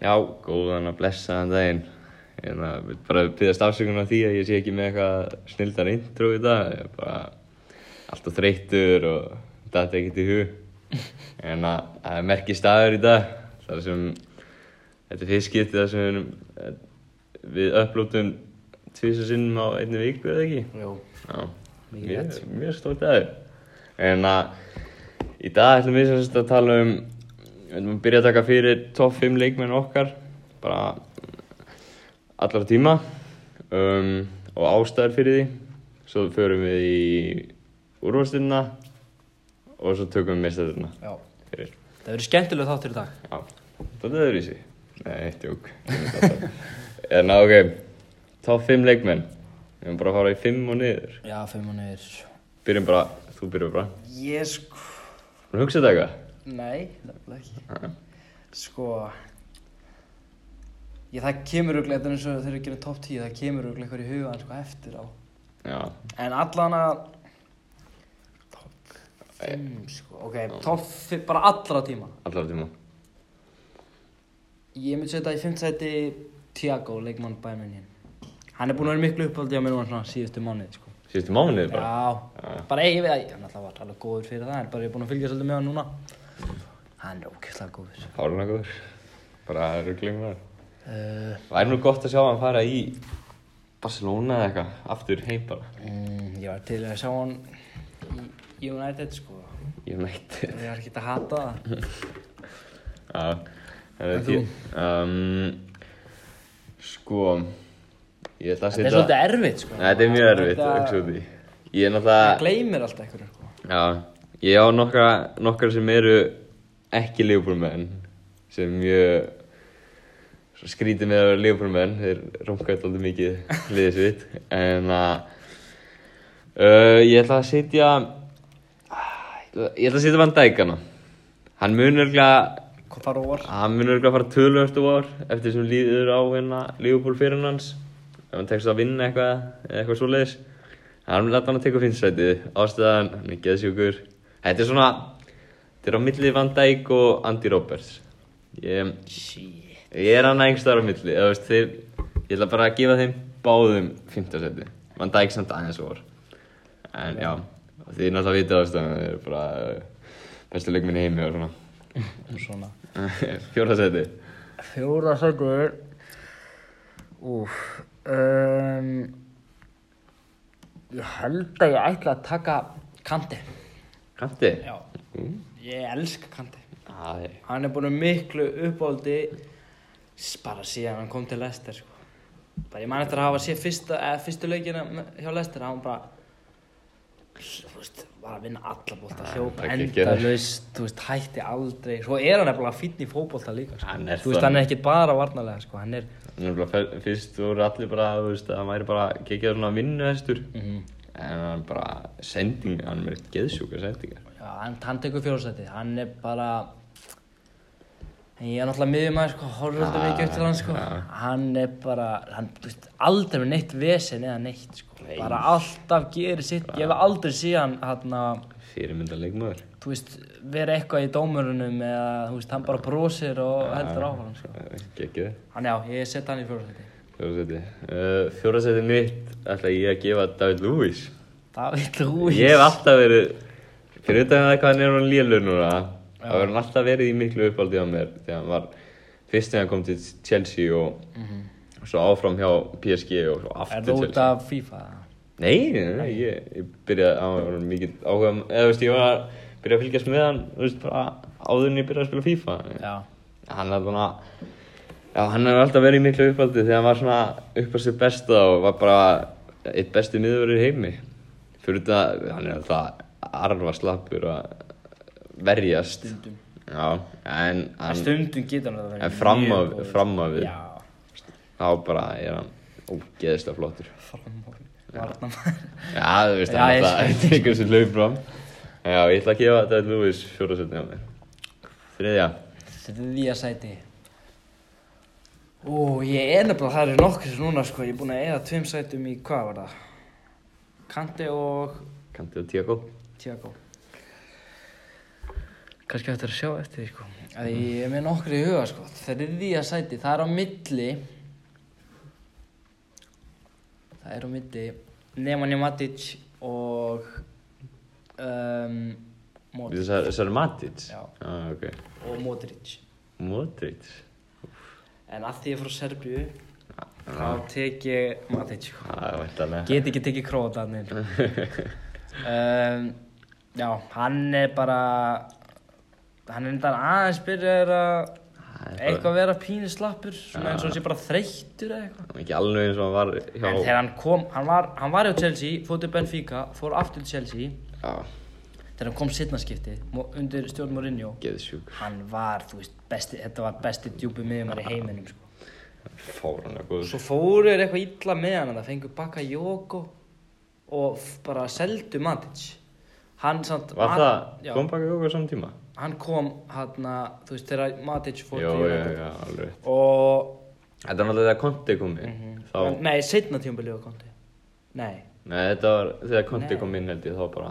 [0.00, 0.14] Já,
[0.46, 1.80] góðan að blessa þann daginn.
[2.40, 2.56] Ég
[2.86, 6.70] vil bara byggðast afsökunar því að ég sé ekki með eitthvað snildar intro í dag.
[6.72, 7.16] Ég er bara
[8.14, 9.26] alltaf þreyttur og
[9.74, 10.56] þetta er ekkert í hug.
[11.50, 13.28] En að það er merkið staður í dag.
[13.66, 14.00] Það sem,
[15.10, 16.74] þetta er fyrst skiptið þar sem við,
[17.54, 18.32] við upplótum
[18.98, 20.64] tvisar sinnum á einni viku eða ekki.
[20.80, 20.90] Já,
[21.90, 22.50] Mikið mjög, rétt.
[22.60, 23.30] mjög stórt aður.
[24.10, 24.52] En að
[25.40, 26.92] í dag ætlum við sem sagt að tala um,
[27.70, 30.08] við ætlum að byrja að taka fyrir topp 5 leikmenn okkar,
[30.62, 30.78] bara
[32.40, 32.96] allar tíma
[33.70, 34.14] um,
[34.56, 35.44] og ástæður fyrir því.
[36.10, 37.02] Svo förum við í
[38.02, 38.64] úrvalstilina
[39.78, 40.90] og svo tökum við mistæðurna
[41.52, 41.76] fyrir.
[42.00, 43.12] Það verður skemmtilega þáttur í dag.
[43.28, 43.36] Já,
[43.84, 44.64] þetta er öðru í sig.
[45.04, 45.70] Nei, tjók.
[47.20, 47.54] en að ok,
[48.48, 49.22] topp 5 leikmenn.
[49.80, 51.14] Við erum bara að fara í 5 og niður.
[51.30, 52.08] Já, fimm og niður.
[52.66, 53.04] Byrjum bara,
[53.38, 53.86] þú byrjum bara.
[54.18, 54.82] Ég sko...
[55.52, 56.18] Þú hugsaði þetta eitthvað?
[56.46, 57.64] Nei, nefnilega ekki.
[57.68, 57.90] Já.
[58.56, 58.86] Sko...
[61.10, 63.66] Ég, það kemur auðvitað, þetta er eins og þegar við gerum topp 10, það kemur
[63.66, 65.04] auðvitað eitthvað í hugan sko eftir á.
[65.66, 65.78] Já,
[66.24, 67.00] En allan að...
[68.54, 68.92] Topp
[69.40, 69.64] 5,
[69.96, 70.20] sko.
[70.28, 72.10] Ok, topp 5, bara allra tíma.
[72.30, 72.68] allar tíma.
[74.78, 75.90] Ég myndi setja í 5 seti
[76.54, 77.80] Tiago, leikmann bæminn
[78.60, 80.90] Hann er búinn að vera miklu uppáldi á mér núna síðustu mánuði, sko.
[81.10, 81.90] Síðustu mánuðið bara.
[81.90, 82.62] Já, Já.
[82.70, 84.94] bara ég veit að hann alltaf var alveg góður fyrir það, en bara ég er
[84.94, 85.84] búinn að fylgja svolítið með hann núna.
[87.00, 88.06] Hann er ógeðslega góður.
[88.18, 88.72] Háruna góður.
[89.48, 90.36] Bara rugglum það.
[90.90, 92.80] Uh, Væri nú gott að sjá hann fara í
[93.80, 95.68] Barcelona eða eitthvað, aftur heim bara.
[95.84, 97.34] mm, ég var til að sjá hann
[98.60, 99.38] í United, sko.
[100.00, 100.36] Meitt.
[100.44, 101.54] Ég var ekki að hata það.
[103.14, 103.24] Já,
[103.98, 104.36] það er því.
[104.78, 105.14] Um,
[106.80, 107.24] sko,
[108.40, 108.86] ég ætla að Þetta setja...
[108.86, 109.74] er svolítið erfitt, sko.
[109.80, 111.22] Nei, þetta er mjög erfitt, Þetta- ekki svo því.
[111.70, 112.38] Ég er Það náttúrulega...
[112.44, 113.50] gleymir alltaf einhverju, sko.
[113.70, 113.82] Já,
[114.42, 115.06] ég á nokkra,
[115.42, 116.14] nokkra sem eru
[116.96, 117.88] ekki Liverpool-menn
[118.50, 118.72] sem
[120.60, 121.92] svo skrítið með að vera Liverpool-menn.
[122.00, 124.24] Þeir runga alltaf mikið liðið sitt.
[124.52, 125.12] En að
[126.60, 127.90] uh, ég ætla að setja
[128.90, 130.76] ég ætla- ég að setja Van Dijk hana
[131.60, 132.58] hann mun örgulega
[133.46, 137.74] hann mun örgulega fara tölvöld úr eftir sem líður á hérna Liverpool fyrir hans.
[138.30, 140.36] Ef hann tekst að vinna eitthvað eitthvað svoleiðis.
[141.06, 144.00] Hann mun láta hann að teka finnsætið ástæðan, hann er geðsjúkur
[144.44, 144.88] þetta er svona
[145.76, 148.00] þetta er á milli Van Dijk og Andy Roberts.
[148.60, 148.92] Ég,
[149.94, 151.70] ég er hann einhvers þar á milli eða, veist, þeir,
[152.26, 153.14] ég ætla bara að gefa þeim
[153.44, 154.66] báðum finnsætið
[154.98, 156.00] Van Dijk samt aðeins og
[156.90, 157.30] en já,
[157.94, 160.10] því náttúrulega vita ástæðan þeir eru bara uh,
[160.50, 161.50] bestu leikminni heimi og svona.
[162.46, 162.70] Svona.
[163.54, 164.04] Fjórða seti
[164.72, 165.72] Fjóra sögur
[167.20, 167.56] Úf
[168.10, 168.90] um,
[170.90, 172.56] Ég held að ég ætla að taka
[173.06, 173.38] Kanti
[174.20, 174.50] Kanti?
[174.66, 174.76] Já.
[175.64, 176.60] Ég elska Kanti.
[176.90, 179.18] Æ, Hann er búin að miklu uppáldi
[180.44, 181.86] bara síðan hann kom til Lester sko.
[182.70, 184.82] bara ég man eftir að hafa séð fyrsta, fyrstu leikina
[185.16, 186.02] hjá Lester hann bara
[187.40, 191.96] veist, var að vinna alla bólta hljópa það er endalaust, þú veist, hætti aldrei.
[192.04, 193.88] Svo er hann nefnilega fínn í fótbolta líka sko.
[193.88, 194.44] Hann er veist, það.
[194.44, 195.80] hann er ekki bara varnarlega sko.
[195.80, 196.08] hann er
[196.40, 200.44] Nefnilega fyrst voru allir bara, veist, að hann væri bara gekkjað svona vinnuhestur.
[200.54, 200.80] Mm
[201.14, 201.86] En hann bara,
[202.22, 206.50] sending, hann er með geðsjúka sendingar Já, hann, tekur fjórsæti, hann er bara
[208.40, 210.76] en ég er náttúrulega miðjumæður sko, horfður alltaf mikið upp til hann sko.
[210.78, 211.00] Já.
[211.20, 214.96] hann er bara, hann, þú veist, aldrei með neitt vesen eða neitt sko.
[215.04, 215.16] Nei.
[215.18, 220.12] bara alltaf gerir sitt, ég hef aldrei síðan hann að, Fyrirmynda leikmaður þú veist,
[220.54, 224.52] vera eitthvað í dómurunum eða, þú veist, hann bara brosir og heldur áfram sko.
[224.96, 226.89] Gekkjað hann já, ég set hann í fjórsæti
[227.20, 231.06] Fjóra seti mitt ætla ég að gefa David Lewis
[231.56, 233.32] David Lewis Ég hef alltaf verið
[234.00, 235.66] Fyrir utan það hvað hann er hann lélur núna.
[236.20, 238.68] Það verður hann alltaf verið í miklu uppáldi á mér Þegar hann var
[239.30, 241.42] Fyrst þegar hann kom til Chelsea og Mhm.
[241.80, 242.48] Svo áfram hjá
[242.82, 244.80] PSG og svo Er aftur það út Chelsea af FIFA?
[245.40, 247.28] Nei, nei, nei, ég, ég byrjaði á
[247.64, 249.22] mikið áhuga eða þú veist, ég var að
[249.64, 250.82] byrja að fylgjast með hann þú veist,
[251.48, 252.92] áður en ég byrjaði að spila FIFA Já,
[253.56, 254.04] hann er svona
[255.14, 257.20] já, hann hefur alltaf verið í miklu uppáldi þegar hann var svona
[257.62, 259.00] upp á sér besta og var bara
[259.70, 260.92] eitt besti miðurverður heimi.
[261.60, 264.54] Fyrir þetta, hann er alltaf arfa slappur að
[265.50, 266.06] verjast.
[266.06, 266.38] Stundum.
[266.70, 266.86] Já,
[267.26, 269.60] en hann, stundum getur hann að vera en fram á,
[269.90, 270.46] fram á við.
[270.46, 271.26] Já,
[271.58, 272.50] þá bara er hann
[272.90, 273.92] ógeðslega flottur.
[274.10, 274.66] Fram á við.
[274.90, 275.60] Varnarmaður.
[275.94, 277.30] Já, þú veist, hann ég alltaf skil.
[277.34, 278.16] tekur sér hlaup fram.
[278.80, 281.06] Já, ég ætla að gefa David Lewis fjóra setni á mér.
[281.98, 282.26] Þriðja.
[282.80, 283.76] Þriðja sæti
[285.60, 288.44] Ó, ég er nefnilega, það eru nokkur sem núna sko, ég er búinn að eða
[288.48, 289.80] tveim sætum í, hvað var það?
[290.90, 291.80] Kanti og
[292.16, 292.78] Kanti og Tiago.
[293.20, 293.52] Tiago
[295.90, 297.06] kannski eftir að sjá eftir því sko
[297.40, 300.90] að ég er með nokkru í huga sko þriðja sæti, það er á milli
[303.96, 304.64] það er á milli
[305.20, 306.04] Nemanja Matic
[306.46, 307.08] og
[308.22, 308.76] um,
[309.58, 310.84] Modric Þessar, þessar Matic?
[310.92, 311.00] Já.
[311.26, 311.66] Ah, ok.
[312.06, 312.76] og Modric
[313.18, 313.90] Modric?
[315.10, 316.22] En að því ég er frá Serbíu
[317.10, 319.64] þá tek ég er væntalega.
[319.68, 322.88] get ekki tekið krótanir um,
[323.60, 324.80] já, hann er bara
[326.30, 328.18] hann er þetta aðeins byrjar að
[328.60, 330.52] er eitthvað vera pínu slappur svona Já.
[330.52, 332.10] eins og hann sé bara þreyttur eitthvað.
[332.12, 333.46] Er Ekki alveg eins og hann var hjá...
[333.50, 337.04] en þegar hann kom, hann var, hann var hjá Chelsea fór til Benfica, fór aftur
[337.04, 337.50] til Chelsea.
[337.80, 337.94] Já,
[338.74, 341.14] þegar hann kom setnaskiptið undir stjórn Mourinho
[341.80, 345.26] hann var, þú veist, besti, þetta var besti djúpi miðjumar í heiminum sko.
[346.20, 346.86] Fáranlega góður.
[346.90, 349.80] svo fóru þeir eitthvað illa með hann það fengu baka Jóko
[350.76, 352.42] og bara seldu Matic
[353.24, 355.50] hann samt Var það, já, kom baka jóka saman tíma?
[355.80, 356.88] hann kom hann
[357.28, 359.54] þú veist þegar Matic fór Já, til já, já, alveg.
[359.64, 360.36] og
[360.80, 362.36] Þetta var náttúrulega þegar Conte kom inn.
[362.52, 364.06] Þá, nei, setna tímabilið var konti
[364.80, 364.94] nei,
[365.28, 366.60] nei, þetta var þegar Conte Nei.
[366.62, 367.50] kom inn held ég, þá bara,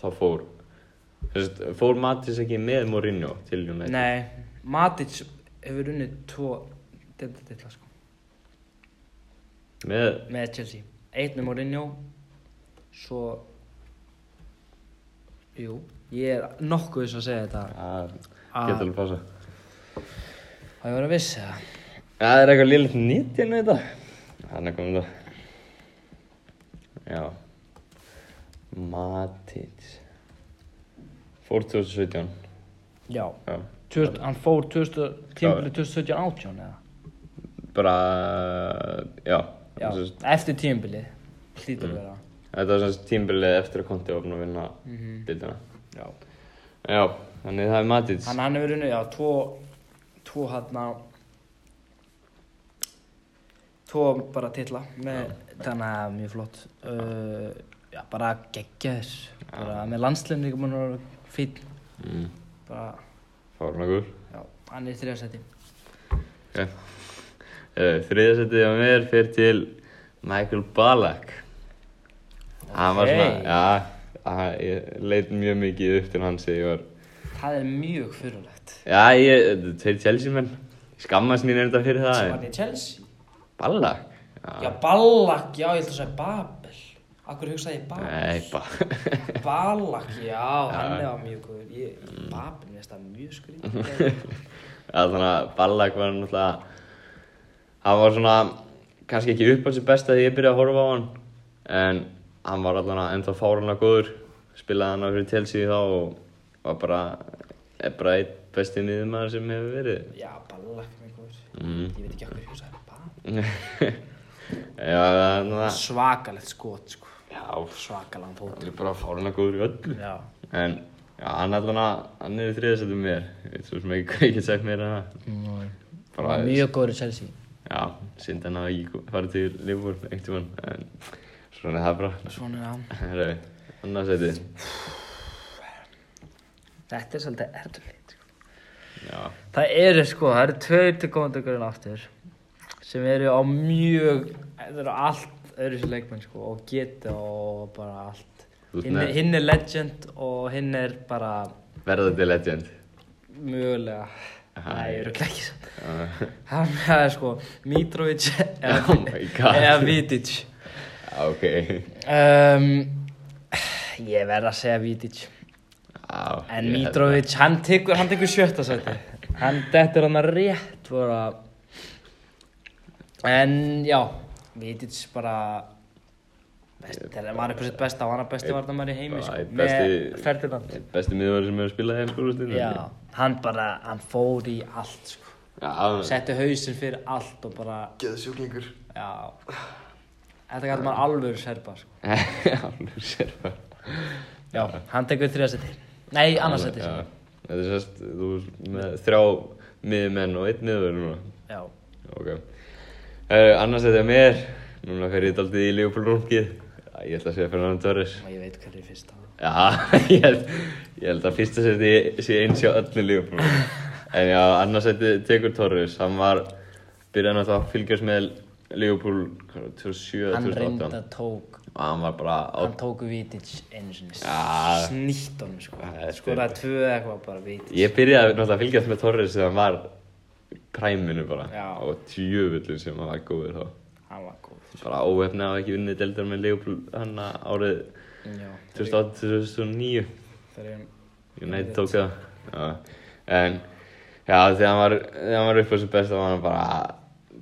[0.00, 0.42] þá fór,
[1.78, 3.92] fór Matis ekki með Mourinho til United?
[3.94, 4.24] nei
[4.64, 5.20] Matic
[5.62, 6.50] hefur unnið tvo
[7.20, 7.86] deildadilla sko
[9.90, 10.82] Með, með Chelsea
[11.12, 11.84] Eitt með Mourinho
[12.92, 13.22] Svo
[15.60, 15.78] Jú,
[16.14, 18.12] ég er nokkuð þess að segja þetta að,
[18.50, 18.66] Ah.
[18.66, 19.18] getur alveg passa.
[20.80, 21.54] Það ég var að viss eða
[22.20, 23.76] Já, það er eitthvað lillið nýtt hérna þetta.
[24.50, 25.06] Þannig komum það.
[27.10, 27.22] Já.
[28.90, 29.79] Matis.
[31.50, 32.28] Fór 2017.
[33.10, 33.56] Já Já.
[33.90, 36.74] 2000, Hann fór 2000, tímabilið 2017-18 eða
[37.74, 37.94] Bara,
[39.26, 39.40] já.
[39.80, 41.06] Já, sagt, eftir tímabilið
[41.64, 42.14] Hlýtur að vera
[42.50, 45.18] Þetta var semst tímbilið eftir að Conte opna að vinna mm Mhm.
[45.26, 45.56] dildina.
[45.96, 46.06] Já
[46.88, 47.02] Já,
[47.44, 48.26] þannig það er Matis.
[48.26, 49.30] Hann, hann hefur unnið, já, tvo
[50.24, 50.94] Tvo hann
[53.90, 57.50] Tvo bara titla með, Þannig að mjög flott uh,
[57.90, 59.14] Já, bara geggjaðis
[59.50, 60.98] Bara með landsliðin líka múin að vera
[61.34, 61.58] fín
[62.00, 62.28] Mm,
[62.68, 62.94] Bara,
[63.58, 64.04] Fárnagur.
[64.32, 64.40] já,
[64.70, 65.38] hann er þriðarsæti
[66.50, 66.66] Okay.
[67.76, 69.58] Uh, Þriðasettið á mér fyrir til
[70.26, 71.30] Michael Ballack.
[72.74, 73.82] Hann var svona, já,
[74.24, 76.80] hann, ég leit mjög mikið upp til hans þegar ég var,
[77.40, 80.50] Það er mjög fyrirlegt já, ég, þetta er Chelsea menn,
[81.00, 82.22] skammast mín er þetta fyrir það.
[82.24, 83.04] En- var í Chelsea
[83.60, 84.02] Ballack?
[84.64, 86.59] Já, Ballack, já, ég held að segja Babel
[87.30, 88.60] Akkur hugsaði ég Babel Nei, ba
[89.46, 90.40] Ballack, já,
[90.72, 91.10] hann Já.
[91.12, 91.66] var mjög góður.
[91.70, 93.70] Ég, Babel, mér finnst það mjög skrítið
[94.90, 96.80] þannig að Ballack var náttúrulega,
[97.86, 98.34] hann var svona,
[99.12, 101.04] kannski ekki upp á sér besta þegar ég byrjaði að horfa á hann,
[101.82, 102.00] en
[102.50, 104.10] hann var allavega ennþá fárunlega góður,
[104.58, 106.18] spilaði hann á fyrir Chelsea þá og
[106.66, 107.00] var bara,
[107.78, 110.00] er bara einn besti miðumæður sem hefur verið.
[110.18, 111.38] Já, Ballack, mjög góður.
[111.60, 111.86] Mm.
[111.86, 113.94] Ég veit ekki akkur hugsaði Babel
[114.90, 119.96] Já, þannig að, Svakalegt skot, sko Svakalega fót hann er bara fárunlega góður í öllu.
[120.00, 120.14] Já,
[120.50, 120.72] En,
[121.20, 121.54] já, hann
[122.20, 125.68] hann er í þriðasettum mér, ég svo sem ekki ég meira en það.
[126.16, 127.28] Bara, mjög góður í Chelsea
[127.70, 127.82] Já,
[128.18, 130.88] synd hann að ekki farið til Liverpool einhvern tímann, en
[131.54, 132.32] svona er það bara.
[132.34, 133.30] Svona er hann Það
[133.86, 134.40] annars eitthvað.
[136.90, 139.20] Þetta er svolítið erfitt sko.
[139.54, 142.08] Það eru sko, það eru tveir til góðandökurinn aftur
[142.90, 148.06] sem eru á mjög, það eru allt öðru sér leikmenn sko og geta og bara
[148.10, 148.44] allt.
[148.84, 151.32] Hinn er, hinn er legend og hinn er bara
[151.86, 152.68] verðandi legend.
[153.40, 154.04] mögulega,
[154.60, 155.66] Aha, nei, ég- eru ekki samt.
[155.80, 156.06] Já,
[156.50, 158.26] Hann er sko Mitrovic
[158.60, 160.32] eða, Oh eða Vidic.
[161.24, 161.44] ok.
[162.04, 162.66] Um,
[164.06, 165.22] ég verð að segja Vidic.
[166.10, 168.96] Já, En Mitrovic, hann tekur, hann tekur sjötta sæti.
[169.40, 171.20] Hann dettur hann að rétt bara.
[173.24, 174.00] En já,
[174.60, 175.34] Vidic bara,
[176.80, 179.74] best, þegar maður er á sitt besta, hann er besti varnamæri í heimi, sko, með
[180.24, 180.70] Ferdinand.
[180.76, 182.56] að Besti miðurinn sem hefur spilað hér skólastinu.
[182.56, 182.70] Já,
[183.18, 185.26] hann bara, hann fór í allt, sko.
[185.60, 188.68] Já, Setti hausinn fyrir allt og bara, Geða sjúklingur.
[188.96, 189.08] já,
[190.50, 191.88] þetta kallar maður alvöru serba, sko.
[193.12, 193.54] Sér bara.
[194.54, 194.64] Já,
[194.94, 195.74] hann tekur þriða seti.
[196.16, 197.34] Nei, annars seti, Já, sko.
[197.46, 198.30] þetta er sérst, þú
[198.78, 199.20] með þrjá
[199.92, 201.18] miðmenn og einn miður núna.
[201.50, 201.60] Já,
[202.10, 202.32] Ok.
[203.30, 204.40] Uh, annars þetta er mér.
[204.88, 206.48] Núna fer ég daldið í Liverpool rúmkið.
[207.06, 208.16] Ég ætla að segja Fernando Torres.
[208.24, 209.16] og ég veit hvað er fyrst á.
[209.40, 209.52] Já,
[210.16, 210.42] ég held,
[211.00, 211.92] ég held að fyrsta seti
[212.26, 213.44] sé eins hjá öllum Liverpool.
[214.18, 215.94] En já, annars seti tekur Torres.
[216.02, 216.42] Hann var,
[217.14, 218.26] byrjaði náttúrulega að fylgjast með
[218.82, 219.22] Liverpool
[219.52, 220.60] hvað var það, 2007 Hann 2008.
[220.60, 224.82] reynda tók og hann var bara á Hann tóku Vítić einu sinni, Ja.
[224.88, 225.78] snýtt honum sko.
[225.80, 227.72] Ja, þetta er- tvö eitthvað bara Vítić.
[227.78, 229.80] Ég byrjaði náttúrulega að fylgjast með Torres þegar hann var
[230.76, 231.66] præminu bara Já.
[231.82, 233.66] og tjöfullin sem hann var góður þá
[234.10, 234.84] Hann var góð.
[234.84, 237.82] bara óhefni að ekki unnið deildar með Leopold hann árið
[238.26, 238.50] Já.
[238.78, 240.06] 2008-2009
[240.54, 240.86] Þegar ég...
[241.42, 242.10] United tók það
[242.52, 242.70] já.
[243.26, 243.60] en
[244.28, 244.96] já þegar hann var,
[245.46, 246.64] var upp á þessu besta var hann bara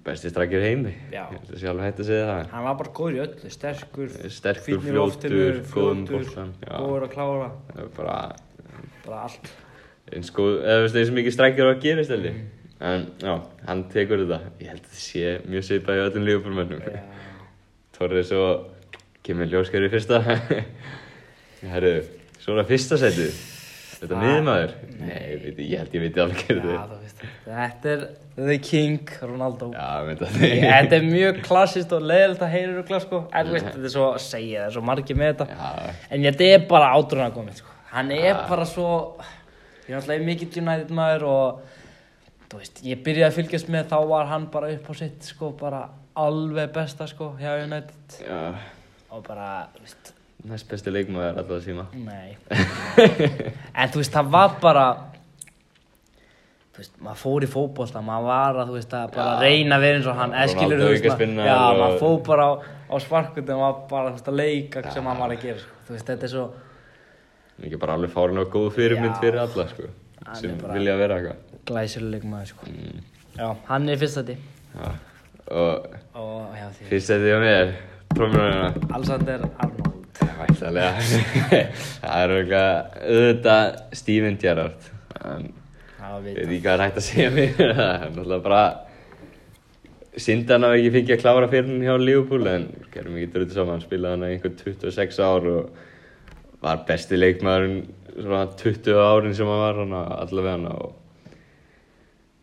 [0.09, 3.17] besti strakir heimi ég held að sjálf hætti að segja það Hann var bara góður
[3.19, 7.49] í öllu, sterkur, sterkur, í fljótur, góðum boltan já, góður að klára,
[7.97, 8.19] bara
[9.05, 9.51] bara allt.
[10.13, 12.47] eins eins mikið strækjur að gera steli Mm.
[12.81, 13.33] En já,
[13.67, 17.01] hann tekur þetta ég held að það sé mjög svipað í öllum lífbólmennum Já.
[17.99, 18.69] Torres og
[19.27, 20.21] kemur ljóskar í fyrsta
[21.67, 21.95] Herru,
[22.43, 23.33] svona fyrsta setið
[23.99, 24.73] Þetta Það- miðmaður?
[25.01, 28.05] Nei, veit, ég held ég veit alveg Já, hverju veist, þetta er
[28.39, 29.73] The King, Ronaldo.
[29.75, 33.67] Já, veit Þetta er mjög klassist og leiðilegt að heyra ykkur sko, en þú veist,
[33.73, 35.47] þetta er svo að segja, það er svo margir með þetta.
[35.51, 37.75] Já, En þetta er bara átrúna komið, sko.
[37.91, 38.37] Hann er Ja.
[38.53, 38.93] bara svo,
[39.89, 41.61] ég er náttúrulega mikill United maður og,
[42.49, 45.51] þú veist, ég byrjaði að fylgjast með, þá var hann bara upp á sitt, sko,
[45.61, 45.83] bara
[46.19, 48.21] alveg besta, sko, hjá United.
[48.25, 48.55] já.
[49.11, 50.15] Og bara, þú veist,
[50.49, 52.37] Næst besti leikmaður alltaf síma nei.
[53.75, 54.85] en þú veist, það var bara,
[56.73, 59.85] þú veist, maður fór í fótbolta, maður var að, þú veist, að bara reyna að
[59.87, 62.47] vera eins og hann, eða Ronaldo skilur þú veist, aukaspinnar já, og- maður fór bara
[62.47, 62.53] á,
[62.87, 65.81] á sparkutum og bara, þú veist, að leika sem hann var að gera, sko.
[65.89, 66.47] Þú veist, þetta er svo,
[67.59, 69.89] Mikið bara alveg fárlega góð fyrirmynd fyrir alla, sko
[70.39, 72.71] Sem er vilja vera eitthvað glæsileg maður sko.
[72.73, 73.05] Mm.
[73.39, 74.35] Já, hann er fyrst þetta
[74.79, 74.89] Já.
[75.49, 75.87] Og
[76.19, 76.89] og já því.
[76.91, 77.71] fyrst setið á mér
[78.15, 79.95] Trómurinn Alexander Arnold.
[80.39, 80.91] Væntalega
[82.03, 82.69] Það er auðvitað
[83.15, 84.91] auðvitað Steven Gerrard.
[85.19, 85.49] Það
[86.09, 88.63] Ég veit ekki hvað er hægt að segja mér Það er náttúrulega bara
[90.19, 93.83] Sindan hafa ekki fengið að klára fyrir hann hjá Liverpool En gerum ekki drutu saman
[93.85, 95.69] spilaði hann einhver 26 ár Og
[96.65, 97.83] var besti leikmaðurinn
[98.19, 100.97] Svona 20 árin sem hann var hann Allavega hann og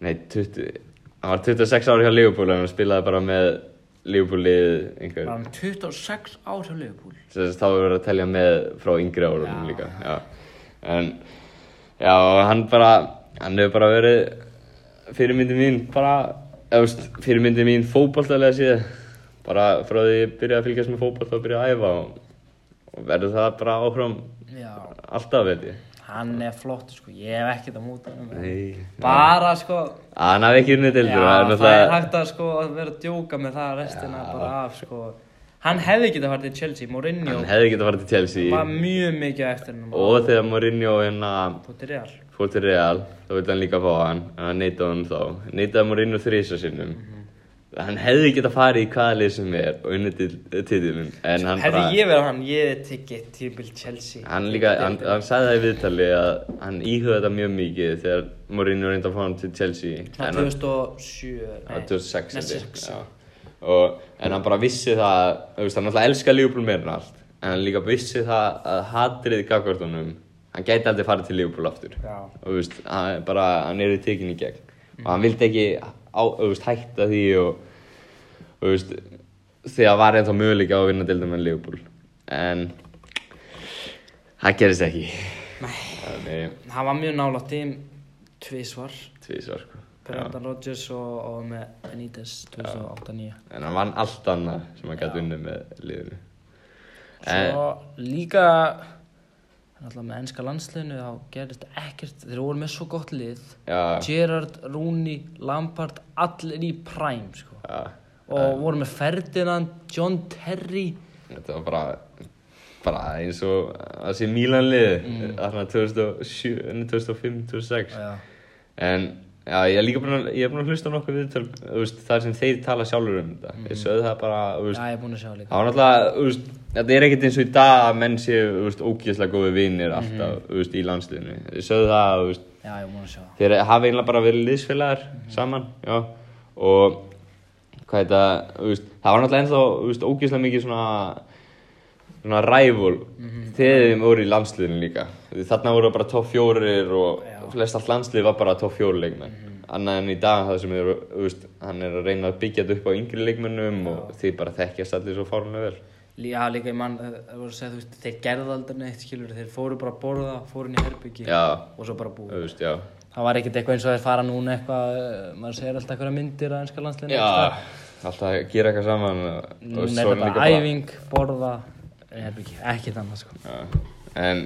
[0.04, 0.82] Nei, 20
[1.24, 3.48] Hann var 26 ári hjá Liverpool En hann spilaði bara með
[4.06, 4.68] Liverpool lið
[5.02, 7.16] einhver var hann 26 ár hjá Liverpool?
[7.34, 10.16] Þess að þá er verið að telja með frá yngri árum líka já.
[10.96, 11.08] En
[11.98, 12.14] já,
[12.46, 12.92] hann bara
[13.40, 16.14] hann hefur bara verið fyrirmyndi mín bara,
[16.70, 18.86] eða fyrirmyndi mín fótballtalega séð
[19.46, 22.22] bara frá því ég byrjaði að fylgjast með fótballta og byrjaði að æfa og,
[22.94, 23.80] og verður það bara
[24.54, 24.72] já.
[25.18, 27.12] alltaf, veit ég hann er flott sko.
[27.12, 29.78] Ég hef ekkert að múta hann Nei, bara sko.
[30.16, 33.00] Að hann hafi ekki unnið já, deildur það er hægt að sko að vera að
[33.06, 34.28] djóka með það restina Já.
[34.34, 35.00] bara af sko.
[35.66, 37.32] Hann hefði getað farið til Chelsea Mourinho.
[37.40, 38.52] Hann hefði getað farið til Chelsea.
[38.54, 41.32] Var mjög mikið eftir hann og þegar Mourinho hérna
[41.66, 42.12] Tóti Real.
[42.38, 44.22] fór til Real þá vildi hann líka fá hann.
[44.38, 45.22] En hann neitaði hann þá.
[45.58, 46.94] Neitaði Mourinho þrísa sinnum
[47.78, 50.28] hann hefði getað farið í hvaða lið sem er og unnið til
[50.70, 54.22] titilin en hann hefði bara ég verið hann ég hefði tekið tímbil Chelsea.
[54.30, 58.24] Hann líka, hann, hann sagði það í viðtali að hann íhuga þetta mjög mikið þegar
[58.60, 60.06] Mourinho reyndi að fá hann til Chelsea.
[60.22, 63.00] Hann- 2007 Já, nei, 2006 nei, held ég, 6, já.
[63.76, 65.24] og, en hann bara vissi það
[65.58, 67.20] veist, hann alltaf elskar Liverpool meira en allt.
[67.42, 70.14] En hann líka vissi það að hatrið gagvartunum
[70.56, 71.98] hann gæti aldrei farið til Liverpool aftur.
[72.00, 72.18] Já.
[72.46, 74.62] og veist, hann, bara, hann er í tekin í gegn.
[75.04, 75.66] Og hann vildi ekki
[76.16, 77.60] á, veist, hætta því og
[78.62, 78.94] þú veist,
[79.76, 81.80] þegar var ennþá möguleika á að vinna deildum með Liverpool.
[82.32, 82.66] En
[84.42, 85.06] það gerist ekki.
[85.66, 87.76] Þannig hann var mjög nála tím
[88.46, 88.94] tvísvar
[89.26, 89.80] tvísvar sko.
[90.06, 90.12] Já.
[90.12, 95.22] Brendan Rodgers og, og með Benítez 2008-2009 en hann vann allt annað sem hann gæti
[95.24, 96.20] unnið með liðinu.
[97.26, 97.64] En- Svo
[97.98, 98.44] líka
[99.90, 104.60] alltaf með ennska landsliðinu þá gerist ekkert, þeir voru með svo gott lið já, Gerrard,
[104.68, 107.60] Rooney, Lampard allir í prime sko.
[108.30, 110.88] og voru með Ferdinand, John Terry
[111.26, 112.30] Þetta var bara,
[112.86, 115.36] bara eins og það sé Mílanlið, mm.
[115.40, 117.96] þarna 2007, nei, 2005, 2006.
[117.98, 118.12] já,
[118.86, 119.08] En
[119.46, 122.00] já, ég er líka búin að, ég er búin að hlusta nokkuð viðtöl, þú veist,
[122.08, 123.54] þar sem þeir tala sjálfur um þetta.
[123.70, 125.70] Ég sögðu það bara, þú veist, já, ég er búinn að sjá það líka var
[125.70, 128.86] náttúrulega, þú veist, þetta er ekkert eins og í dag að menn séu, þú veist,
[128.90, 131.36] ógeðslega góði vinir alltaf, þú veist, í landsliðinu.
[131.56, 133.26] Ég sögðu það, þú veist, já, ég er búinn að sjá.
[133.40, 135.98] þeir hafa eiginlega bara verið liðsfélagar saman, já,
[136.56, 136.98] og
[137.86, 138.24] hvað þetta,
[138.58, 140.88] þú veist, það var náttúrulega ennþá, þú veist, ógeðslega mikið svona,
[142.26, 142.96] svona rævul
[143.56, 144.08] þegar þeim
[145.36, 147.40] Þarna voru bara topp fjórir og Já.
[147.52, 149.34] flest allt landslið var bara topp fjóri leikmenn.
[149.76, 152.78] Annað en í dag það sem er, veist, hann er að reyna að byggja þetta
[152.80, 155.78] upp á yngri leikmennum og þeir bara þekkjast allir svo fárlega vel.
[156.16, 159.34] Já, líka ég mann, það voru að segja, þú veist, þeir gerðu aldrei neitt, skilur,
[159.36, 161.42] þeir fóru bara að borða, fóru inn í herbyggi Já,
[161.76, 162.30] og svo bara búið.
[162.32, 162.76] þú veist, já.
[163.16, 166.14] Það var ekkert eitthvað eins og þeir fara núna eitthvað, eh, maður segir alltaf eitthvað
[166.16, 167.18] myndir að ennska landsliðinu.
[167.20, 167.58] Já,
[168.06, 169.22] alltaf að gera eitthvað saman.
[169.26, 171.52] og Núna er þetta æfing, borða,
[172.16, 173.36] herbyggi, ekkert annað sko.
[173.44, 173.60] Já.
[174.16, 174.46] En,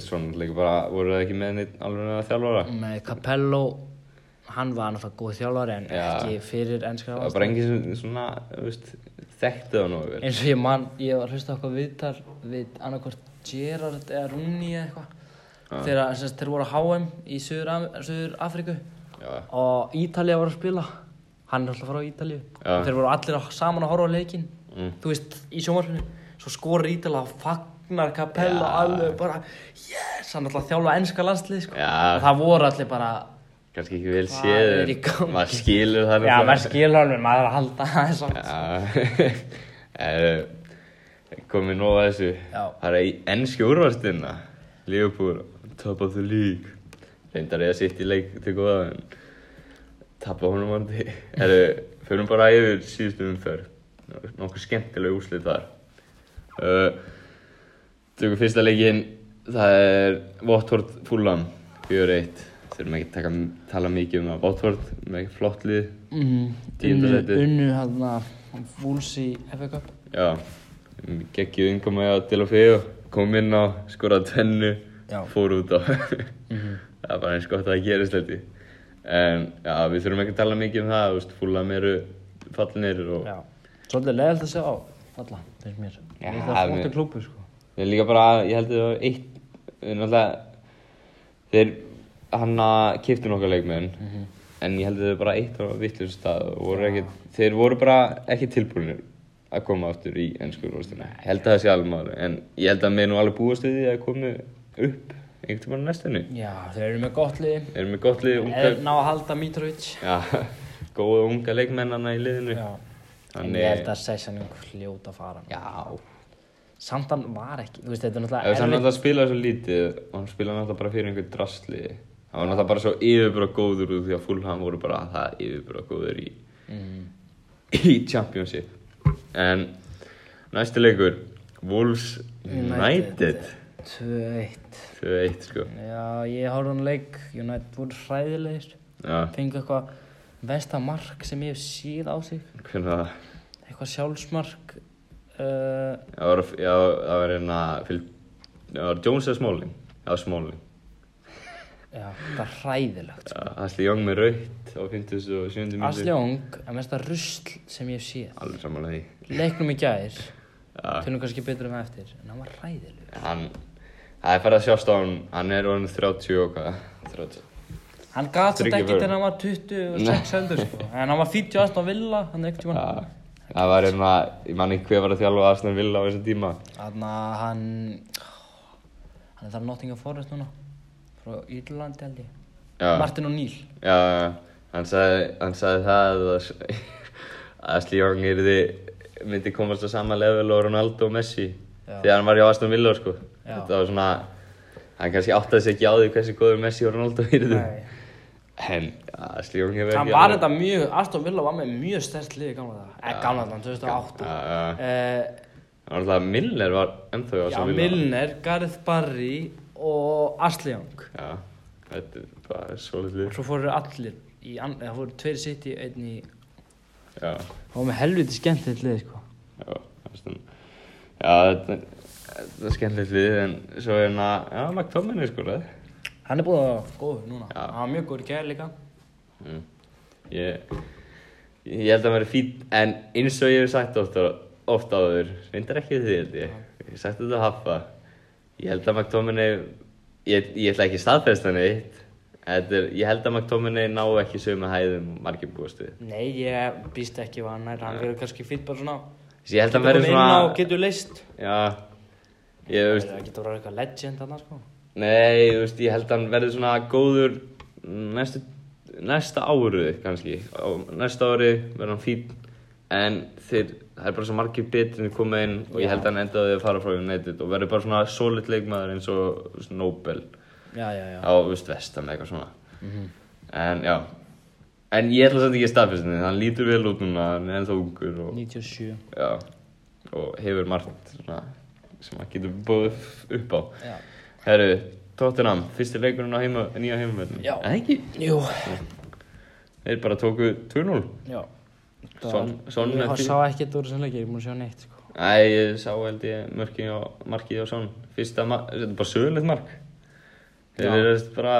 [0.00, 2.60] svona líka bara, voru það ekki með neitt alveg að þjálfara?
[2.80, 3.62] Með Capello,
[4.54, 6.04] hann var náttúrulega góð þjálfari en Já.
[6.14, 8.24] ekki fyrir ennska Það var bara engin sem svona,
[8.64, 8.94] veist,
[9.42, 10.20] þekkti það nógu vel.
[10.24, 12.14] Eins og ég man, ég var að hlusta á eitthvað viðtal
[12.54, 15.18] við annarkvort Gerard eða Rúni eða eitthvað.
[15.70, 17.70] Þegar sem sagt, þeir voru á HM í Suður,
[18.06, 18.76] Suður Afríku
[19.20, 20.86] Já, og Ítalía var að spila.
[21.52, 22.40] Hann er alltaf frá Ítalíu.
[22.64, 22.80] Já.
[22.86, 24.48] Þeir voru allir að- saman að horfa á leikinn.
[24.70, 24.90] mm.
[25.02, 26.02] þú veist, í sjónvarpinu
[26.40, 27.79] svo skorur Ítala og fagnar
[28.16, 28.70] Capello Já.
[28.84, 29.40] alveg bara
[29.74, 31.76] yes, hann er alltaf að þjálfa ennska landslið sko.
[31.78, 31.90] Já.
[32.16, 33.10] og það voru allir bara
[33.74, 37.56] kannski ekki vel séð, en maður skilur það já, maður skilur alveg, maður er að
[37.58, 39.36] halda það samt Já,
[40.00, 40.46] Eh,
[41.50, 42.28] komið nóg að þessu.
[42.54, 42.62] Já.
[42.80, 44.30] Það er í ennski úrvarstina.
[44.90, 45.42] Liverpool,
[45.82, 46.72] top of the league.
[47.34, 49.02] Reyndar ég að sitt í leik til góða, en
[50.24, 50.88] tappa honum.
[51.42, 53.68] Erum, förum bara yfir síðustu umferð.
[54.40, 55.68] Nokkuð skemmtileg úrslit þar.
[56.60, 56.88] Uh,
[58.20, 58.98] Tökum fyrsta leikinn,
[59.48, 60.16] það er
[60.48, 61.46] Watford Fulham,
[61.88, 62.42] 4-1.
[62.74, 63.30] Þurfum ekki að taka,
[63.70, 64.42] tala mikið um það.
[64.44, 65.88] Watford með flott lið.
[66.12, 66.50] mm,
[66.82, 68.28] Tíunda unnu, unnu hann að
[68.82, 70.26] Wolves í FA Cup Já,
[71.36, 72.80] geggjuð innkomi á Delofeo,
[73.14, 74.70] kom inn á, skoraði tvennu,
[75.32, 75.80] fór út á.
[76.50, 76.78] Mhm.
[77.04, 78.38] það er bara eins gott að það gerist þetta.
[79.06, 81.92] En já, við þurfum ekki að tala mikið um það, þú veist, fúlam eru
[82.56, 83.36] fallinir og já.
[83.88, 84.74] svolítið leðilt að sjá á
[85.16, 87.39] falla, finnst mér Já, það er flottu klúpu sko.
[87.80, 89.26] Við líka bara, ég held að það var eitt,
[89.80, 90.40] náttúrulega,
[91.52, 91.70] þeir,
[92.40, 94.24] hann að kiptu nokkar leikmenn, Mhm.
[94.62, 97.04] en ég held að það var bara eitt á vittlust stað og voru ekki,
[97.36, 97.96] þeir voru bara
[98.28, 99.00] ekki tilbúinir
[99.52, 101.08] að koma aftur í ennsku úrvalstina.
[101.20, 103.62] Ég held að það sé alveg máli, en ég held að mér nú alveg búast
[103.64, 104.30] við því að komi
[104.78, 105.14] upp
[105.48, 106.22] einhvern tímann á næstunni.
[106.36, 109.34] já, þeir eru með gott lið Við erum með gott lið, unga, ná að halda
[109.40, 110.20] Mitrovic já,
[110.94, 112.54] góða unga leikmennana í liðinu.
[112.56, 112.68] já.
[113.34, 114.38] en Þannig- ég held að Sessan
[114.72, 115.98] hljóta fara Já.
[116.80, 120.14] Samt hann var ekki, þú veist, þetta er náttúrulega hann náttúrulega spilaði svo lítið og
[120.16, 121.82] hann spilaði náttúrulega bara fyrir einhver drastli
[122.30, 126.20] hann var náttúrulega bara svo yfirbúra góður því að Fulham voru bara það yfirbúra góður
[126.22, 126.28] í,
[126.70, 127.00] mm.
[127.92, 128.76] í Championship.
[129.34, 129.66] En
[130.54, 131.18] næsti leikur
[131.62, 133.42] Wolves United.
[133.80, 135.64] 2-1 2-1 sko.
[135.74, 138.76] Já, ég horfði hann leik United voru hræðilegir.
[139.00, 139.90] Já, fengu eitthvað
[140.46, 142.44] besta mark sem ég hef síð á sig.
[142.70, 143.16] Hvernig það?
[143.66, 144.76] Eitthvað sjálfsmark
[145.40, 149.72] uh, það var, hérna það var Jones eða Smalling?
[150.04, 150.60] Já, Smalling.
[151.90, 152.04] Já,
[152.36, 155.56] það er hræðilegt já, Asli Young með rautt á 57.
[155.72, 159.00] minúti Asli Young er mesta rusl sem ég hef séð.
[159.30, 159.96] Leiknum í já,
[161.02, 163.20] tölum kannski betur um eftir en hann var hræðilegur.
[163.26, 163.46] Hann
[164.22, 165.14] það er farið að sjást á hann.
[165.34, 166.82] Hann er orðin 30 og hvað?
[167.10, 167.46] 30
[168.16, 170.82] hann gat þetta ekki þegar hann var 26 heldur sko.
[170.90, 172.86] en hann var 40 aðst á Villa hann ekkert tíma Já,
[173.54, 174.10] það var hérna,
[174.46, 176.52] ég man ekki hver var að þjálfa Arsenal Villa á þessum tíma.
[176.76, 177.64] Þannig að hann
[179.40, 180.46] hann er þar Nottingham Forest núna
[181.24, 182.30] frá Írlandi held ég
[182.80, 183.96] Já, Martin O'Neill já,
[184.72, 186.50] hann sagði, hann sagði það að
[187.60, 188.58] að Asli Young yrði,
[189.28, 191.50] myndi komast á sama level og Ronaldo og Messi.
[191.86, 192.00] Já.
[192.00, 193.14] Þegar hann var í Aston Villa, sko.
[193.44, 193.52] Já.
[193.52, 194.08] Þetta var svona,
[195.00, 197.60] hann kannski áttaði sig ekki á því hversu góður Messi og Ronaldo yrði.
[197.60, 197.98] Nei.
[198.70, 198.88] En
[199.20, 202.36] Asli Young hefur hann ekki var alveg- þetta mjög Aston Villa var með mjög stert
[202.40, 204.62] lið í gamla það eða gamla það, 2008 Já, já.
[204.72, 205.46] uh,
[205.90, 207.80] Það var alltaf Milner var ennþá í já, Aston Villa.
[207.82, 211.30] Milner, Gareth Barry og Ashley Young Já,
[211.90, 213.32] þetta er bara svolítið lið.
[213.36, 216.16] svo fóru allir í, an- eða fóru tveir sitt í einn í
[217.20, 217.34] Já.
[217.36, 219.18] það var með helviti skemmtilegt lið sko
[219.60, 220.54] Já, það er stund.
[221.20, 221.78] Já, þetta,
[222.64, 225.64] er skemmtilegt lið, en svo er hérna, já, McTominay skoraði.
[226.30, 227.64] hann er búið að góður núna Já.
[227.66, 228.70] hann var mjög góður í gær líka
[229.44, 229.62] Mm.
[230.30, 230.74] Ég,
[231.66, 234.26] ég held að það veri fín, en eins og ég hef sagt ofta,
[234.70, 236.52] ofta áður, reyndar ekki því held ég,
[236.84, 237.78] ég hef sagt þetta að hafa,
[238.60, 239.56] ég held að McTominay,
[240.30, 242.00] ég, ég ætla ekki að staðfesta hann eitt,
[242.46, 245.96] er, ég held að McTominay ná ekki sömu hæðum og margir búast við.
[246.12, 248.98] nei, ég býst ekki hvað hann er hann verður kannski fýtt bara svona.
[249.40, 251.56] Þess ég held að hann komið inn á svona, getur leist já,
[252.70, 254.60] ég veist, það getur verið eitthvað legend hann sko.
[255.00, 257.38] Nei, veist, ég held að hann verði svona góður
[257.88, 258.42] næstu,
[259.00, 260.40] næsta ári kannski.
[260.96, 262.30] Næsta ári verður hann fín,
[262.90, 266.08] en þeir, það er bara svo margir betri en koma inn og ég held að
[266.10, 270.24] hann endaði að fara frá United og verður bara svona solid leikmaður eins og Nobel
[270.74, 272.48] já, já, já á, þú veist, vestam eitthvað svona.
[272.80, 273.06] Mhm.
[273.60, 273.94] En já,
[274.98, 277.76] en ég ætla að þetta ekki staðfestinni, hann lítur vel út núna, hann er ennþá
[277.78, 279.30] ungur og, 97 já,
[280.12, 281.42] og hefur margt svona,
[282.00, 283.06] sem hann getur búið
[283.38, 283.60] upp á.
[284.46, 284.70] Herru,
[285.20, 287.42] Tottenham, fyrsti leikurinn á heima, nýja heimavöldum.
[287.44, 287.54] Já.
[287.60, 287.96] Eða ekki?
[288.24, 288.38] jú
[289.84, 291.02] Þeir bara tóku 2-0.
[291.28, 291.42] já
[292.20, 294.96] Son- Son ég sá ekkert úr þessum leik ég er búin að sjá neitt sko
[295.16, 299.08] Æ, ég sá held ég mörkið á, markið á Son Fyrsta mark, þetta er bara
[299.12, 299.70] sögulegt mark
[300.76, 301.54] Þeir eru bara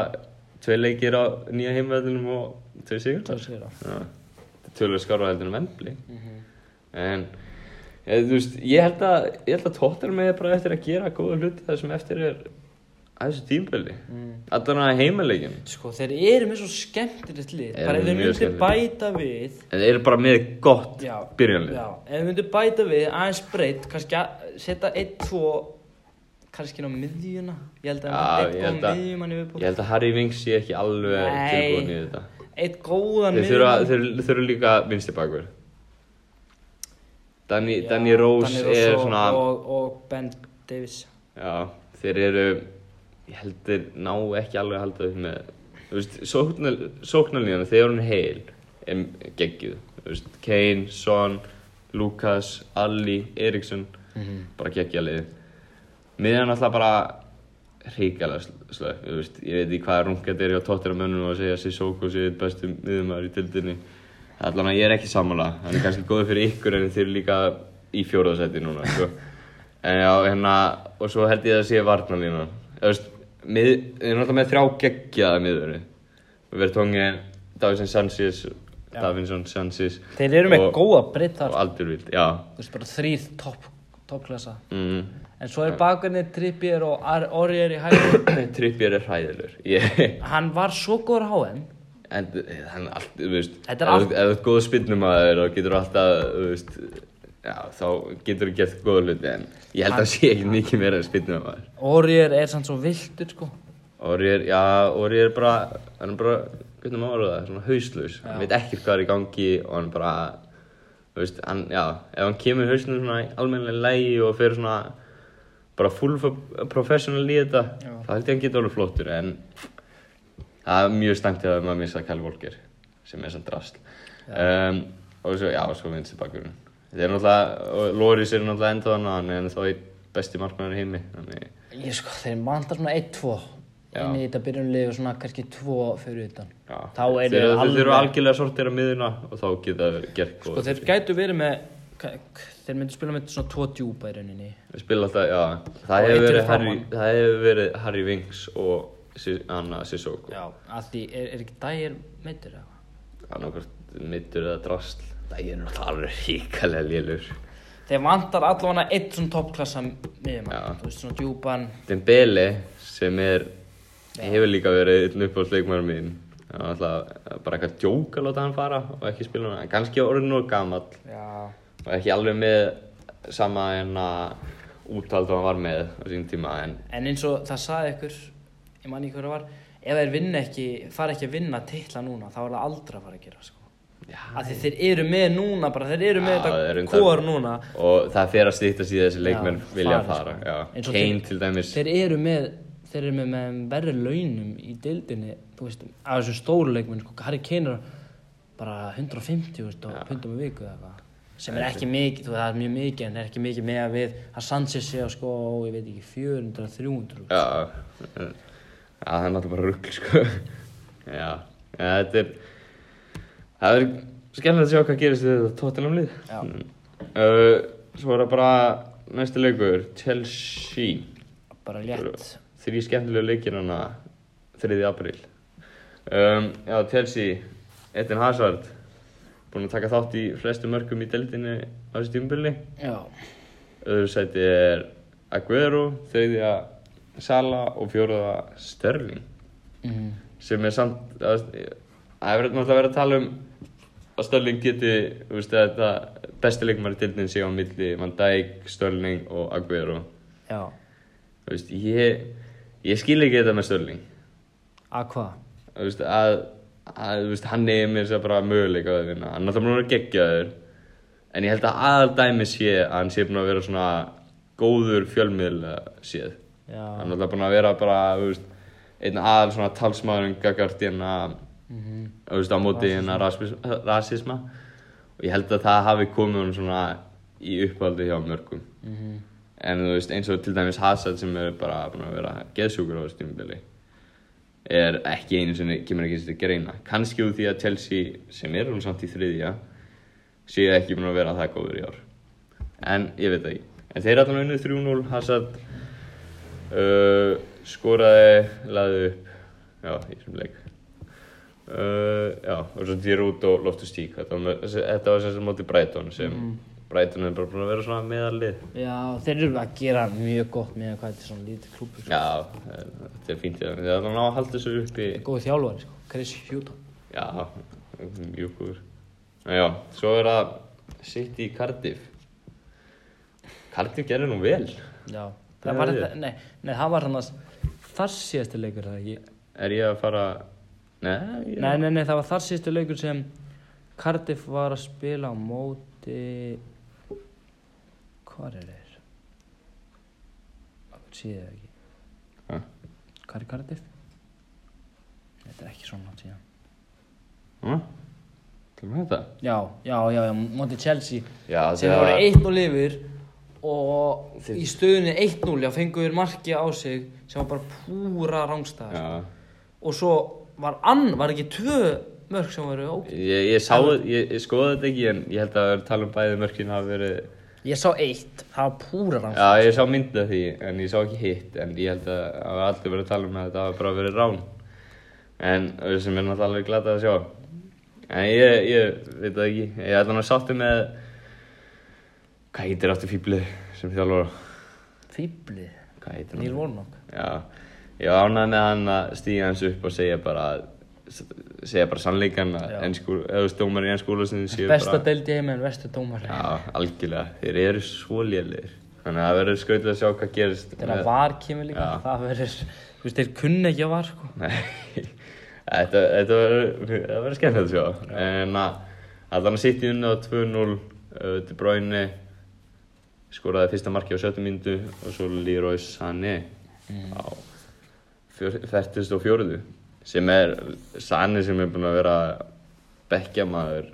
[0.64, 2.56] tvei leikir á nýja heimvæðinum og
[2.88, 3.84] tvei sigur segir það.
[3.84, 3.98] Já,
[4.78, 6.38] tölvöld skára heldur en Vembli Mhm.
[6.92, 7.26] En
[8.06, 11.78] ég, veist, ég held að að Tottenham er bara eftir að gera góða hluti það
[11.80, 12.36] sem eftir er
[13.20, 14.28] að þessu tímböli Mm.
[14.56, 17.74] Allan að heimaleikin Sko, þeir eru með svo skemmtilegt lið.
[17.76, 18.60] Eru Bara ef þeir skemmtilegt.
[18.60, 23.04] bæta við þeir eru bara með gott Já, byrjanlið já, ef við myndum bæta við
[23.10, 25.52] aðeins breytt, kannski að setja einn, tvo,
[26.50, 27.54] kannski inn á miðjuna,
[27.84, 29.90] ég held að Já, einn ég held góðan að- miðjumann í Ég viðbót, held að
[29.92, 32.22] Harry Winks sé ekki alveg tilbúin í þetta
[32.60, 33.86] einn góðan Þeir þurfa, miðjumann.
[33.86, 35.44] þeir þurfa líka vinsti bakur
[37.50, 40.30] Danny, Danny Rose Danny er og, svona og, og Ben
[40.70, 41.00] Davis.
[41.36, 41.68] Já,
[42.02, 42.44] þeir eru
[43.30, 45.40] Ég held þeir ná ekki alveg að halda upp með
[45.90, 48.42] Þú veist, sóknar, sóknarlíðan þegar hún heil
[48.86, 49.00] er
[49.40, 49.78] geggjuð.
[50.04, 51.40] Þú veist, Kane, Son,
[51.98, 54.38] Lucas, Ali, Eriksson Mhm.
[54.58, 55.24] bara geggja liði
[56.18, 56.88] miðan alltaf bara
[57.94, 58.42] hrikalega
[58.74, 61.56] slög, þú veist, ég veit ekki hvað rungat er hjá tóttir á mönnum að segja
[61.62, 63.76] Sissoko sé bestu miðumæður í tildinni
[64.40, 65.46] allan að ég er ekki sammála.
[65.62, 67.38] Hann er kannski góður fyrir ykkur en þeir eru líka
[67.94, 69.08] í fjóraðsæti núna sko.
[69.82, 70.54] en já, hérna
[71.00, 72.46] og svo held ég að það sé varnalína
[72.80, 73.09] þú veist,
[73.46, 75.86] mið, þeir eru alltaf með þrjá geggjaða miðurinn
[76.50, 77.18] Vertongen,
[77.60, 78.44] Davinson Sanchez
[78.90, 79.00] Já.
[79.04, 82.24] Davinson Sanchez Þeir eru með og- góða breytt þar, og Alderwild, já
[82.56, 83.68] þú veist, bara þrýr topp,
[84.10, 84.56] toppklassa.
[84.70, 85.04] mm.
[85.40, 88.42] En svo er bakverðinni Trippier og Ar- Aurier í hægri.
[88.58, 91.62] Trippier er hræðilegur ég, Hann var svo góður á HM.
[92.10, 92.26] en
[92.72, 95.44] hann er allt, þú veist Þetta er ef allt- þú- ef þú ert góð spinnumæður
[95.44, 96.74] og getur alltaf, þú veist
[97.44, 97.86] já, þá
[98.26, 101.06] getur þú gert góða hluti en ég held að hann sé ekki mikið meira en
[101.08, 103.50] spinnumæður Aurier er sann svo viltur, sko.
[104.10, 104.62] Orri er, já,
[104.96, 105.54] Orri er bara
[106.00, 106.36] hann er bara,
[106.80, 108.14] hvernig maður það, svona hauslaus.
[108.24, 110.12] Hann veit ekkert hvað er í gangi og hann bara
[111.14, 114.78] þú veist, hann, já, ef hann kemur hausnum svona í almennilega lægi og fer svona
[115.80, 116.16] bara full
[116.70, 117.92] professional í þetta Já.
[118.04, 119.30] þá held ég að hann geta alveg flottur en
[120.64, 122.56] það er mjög stæmt að maður missa Kyle Walker
[123.08, 123.80] sem er svona drast
[124.28, 124.82] um,
[125.24, 126.58] og svo, já, svo vinst þið bakurinn
[126.90, 129.82] þeir eru náttúrulega, Loris er náttúrulega enda þannig hann er þá einn
[130.16, 131.48] besti markmann í heimi þannig,
[131.80, 133.34] Ég sko, þeir vantar svona 1-2
[133.90, 134.04] Já.
[134.06, 136.48] inn í þetta byrjunlið og svona kannski 2 fyrir utan.
[136.70, 140.52] eru þeir, þeir alveg- eru algjörlega sortir á miðuna og þá geta þeir gert góð
[140.58, 141.58] Sko, þeir gætu verið með,
[142.66, 144.50] þeir myndu spila með svona 2 djúpa í rauninni.
[144.74, 145.42] Við spila alltaf, já,
[145.86, 150.30] það hefur verið Harry, það hefur verið Harry Winks og Si- Anna Sissoko.
[150.30, 152.78] Já, að því, er, er ekki dagir meittur eða?
[153.30, 155.02] Annarkvort mittur eða drasl.
[155.30, 157.28] Það er náttúrulega alveg ríkalega lélur.
[157.90, 160.74] Þeir vantar allavega eitt svona toppklassa miðjumann, Já.
[160.80, 161.64] þú veist svona djúpan.
[161.88, 162.44] Dembele
[162.82, 163.46] sem er,
[164.20, 166.10] hefur líka verið einn uppáhaldsleikmaður mín.
[166.50, 169.70] Það er alltaf bara eitthvað djók að láta hann fara og ekki spila hann.
[169.70, 171.26] Kannski orðin og gamall Já.
[171.86, 172.60] og ekki alveg með
[173.30, 174.34] sama en að
[174.90, 178.16] úthald og hann var með á sín tíma en En eins og það saði ykkur,
[178.82, 179.44] ég man ekki hvað það var,
[179.80, 183.06] ef þeir vinna ekki, fara ekki að vinna titla núna, þá er það aldrei að
[183.06, 183.59] fara að gera, sko.
[184.08, 187.52] Því þeir eru með núna bara, þeir eru með þetta kór núna.
[187.76, 190.64] og það fer að stýttast í þessi leikmenn vilja fari, fara.
[190.74, 190.90] sko.
[190.90, 191.72] Og Kane til dæmis.
[191.76, 192.48] Þeir eru með,
[192.92, 197.14] þeir eru með, með verri launum í deildinni, þú veist, af þessum stóru leikmenn, sko,
[197.26, 197.78] Harry Kane er
[198.60, 200.68] bara 150, veist, og pundum í viku.
[201.40, 203.78] Sem er ekki mikið, þú veist, það er mjög mikið, en er ekki mikið með
[203.86, 205.30] að við, að Sanchez sé á sko,
[205.70, 207.44] ég veit ekki, 400, 300, Já,
[208.10, 208.26] já,
[209.00, 210.24] það er náttúrulega bara rugg, sko.
[211.10, 211.30] Já,
[211.78, 212.34] já, þetta er,
[213.60, 213.86] það er
[214.36, 216.14] skemmtilegt að sjá hvað gerist við þetta tóttunum lið.
[216.28, 216.40] Já.
[217.10, 217.56] Uh,
[217.98, 218.50] svo er það bara
[219.20, 221.00] næsti leikur, Chelsea.
[221.66, 222.36] bara létt.
[222.60, 223.80] Þrý skemmtilegu leikir hana
[224.60, 224.80] 3.
[224.88, 225.20] apríl.
[226.10, 227.40] Um, já, Chelsea,
[227.94, 228.64] Eden Hazard,
[229.52, 232.54] búinn að taka þátt í flestu mörgum í deildinni á þessu tímubili.
[233.86, 234.88] Öðru sæti er
[235.34, 236.54] Aguero, þriðja
[237.20, 239.22] Sala og fjóraða Sterling
[239.84, 241.44] mm sem er samt að,
[242.20, 243.28] það hefur náttúrulega verið að tala um
[244.20, 244.94] að Sterling geti
[245.28, 249.50] þú veist, að þetta besti leikmar í tildin sé á milli Van Dijk, Sterling og
[249.56, 250.00] Aguero.
[250.50, 250.68] Já,
[251.44, 252.24] þú veist, ég,
[252.86, 254.02] ég skil ekki þetta með Sterling.
[254.90, 255.36] Að hvað?
[255.80, 256.36] að,
[256.94, 259.34] að þú veist, hann er mér sér bara möguleika að vinna.
[259.36, 260.54] Hann er að gegja þér
[261.30, 263.88] en ég held að aðal dæmi sé að hann sé búin að vera svona
[264.60, 266.34] góður fjölmiðl séð.
[266.70, 268.48] Já, hann er náttúrulega búin að vera bara þú veist,
[269.00, 271.12] einn aðal svona talsmaðurinn gagart hérna
[271.70, 274.38] mhm, þú veist, á móti hérna rasisma,
[275.16, 276.84] og ég held að það hafi komið hann svona
[277.40, 278.62] í upphaldi hjá mörgum.
[278.84, 279.16] Mhm,
[279.70, 283.04] en þú veist, eins og til dæmis Hazard sem er bara að vera geðsjúkur á
[283.06, 283.60] þessu tímubili
[284.70, 286.76] er ekki einu sinni, kemur ekki til greina.
[286.86, 289.54] Kannski úr því að Chelsea sem er hún samt í þriðja
[290.50, 291.98] séu ekki búin að vera það góður í ár.
[292.94, 293.66] En ég veit það ekki.
[293.90, 295.56] En þeir allan unnið 3-0 Hazard
[296.70, 297.32] uh,
[297.66, 299.32] skoraði laði upp
[299.82, 300.59] já, í þessum leik
[301.70, 305.46] uh, já, og svo Giroud og Loftus Cheek þetta var, þessi- þetta var sem sem
[305.50, 306.58] móti Brighton sem Mm.
[306.90, 310.72] Brighton er bara búin að vera svona meðallið Já, þeir eru að gera mjög gott
[310.76, 312.00] með hvað þetta er svona lítið klúpur.
[312.02, 312.10] sko.
[312.10, 315.80] já, eh, þetta er fínt þeir ætla að ná að halda þessu uppi Góð þjálfari,
[315.84, 315.90] sko.
[316.10, 316.76] Chris Hutton.
[317.14, 317.46] Já,
[318.34, 318.78] mjög góður.
[319.46, 320.54] Já, svo er það
[321.02, 322.00] City í Cardiff.
[323.74, 324.66] Cardiff gerir nú vel.
[325.10, 325.30] Já.
[325.60, 326.30] Það Það var er þetta, nei,
[326.64, 327.30] nei, það var hann að
[327.94, 329.16] þar síðasti leikur, er það ekki?
[329.60, 330.24] Er ég að fara...
[331.00, 331.16] Nei,
[331.54, 331.60] ég...
[331.62, 333.22] Nei, nei, nei, það var þar síðasti leikur sem
[334.00, 336.58] Cardiff var að spila á móti...
[338.30, 338.98] Hvar er þeir?
[341.10, 341.70] Síðu það ekki.
[342.50, 342.60] Ha?
[343.26, 343.88] Hvar er Cardiff?
[345.44, 346.44] Þetta er ekki svona langt síðan.
[347.60, 347.80] Hva?
[348.80, 349.18] Til með þetta?
[349.44, 352.94] Já, já, já, já, móti Chelsea Já, sem voru 1-0 yfir
[353.60, 359.04] og í stöðunni 1-0 já fenguður marki á sig sem var bara púra rángstæð Já.
[359.84, 360.14] og svo
[360.62, 361.80] var ann, var ekki tvö
[362.30, 365.58] mörg sem voru óg Ég, ég sá, ég, ég skoði þetta ekki en ég held
[365.62, 367.16] að tala um bæði mörkin hafa verið...
[367.66, 370.92] ég sá eitt, það var púra rángstæð Já, ég sá myndið af því en ég
[370.92, 373.48] sá ekki hitt en ég held að það hafa allir verið að tala um að
[373.50, 374.38] þetta hafa bara verið rán.
[375.50, 375.66] En
[376.04, 377.14] sem er náttúrulega alveg glada að sjá.
[378.10, 379.66] En ég, ég veit það ekki.
[379.80, 380.84] Ég hann að sáttu með...
[382.50, 384.32] Hvað heitir aftur fýblið sem þjálfur?
[385.14, 385.70] fýblið,
[386.00, 386.44] Hvað heitir hann?
[386.44, 387.28] Neil Warnock Já,
[388.00, 390.44] ég ánægð með hann að stíga hans upp og segja bara
[391.10, 395.90] segja bara sannleikan eða dómar í ennskúla sem séu besta bara deild heim en vestu
[395.92, 400.32] dómar Já, algjörlega, þeir eru svo lélir Þannig að það verður skrautlið að sjá hvað
[400.36, 402.00] gerist þegar var kemur líka, Já.
[402.04, 402.54] það verður
[403.00, 404.30] þú veist, þeir kunni ekki að var sko.
[405.70, 406.36] Þetta, þetta
[407.22, 407.82] verður skemmt að sjá.
[408.18, 408.78] En að
[409.36, 412.00] allan að sitt í unna á 2-0 uh, De Bruyne
[413.30, 414.74] skoraði fyrsta marki á 70 mínútu
[415.06, 416.34] og svo Leroy Sané
[417.14, 417.22] á
[418.40, 419.60] 44
[420.10, 420.54] sem er
[421.02, 422.14] Sané sem er búinn að vera
[423.10, 423.90] bekkja maður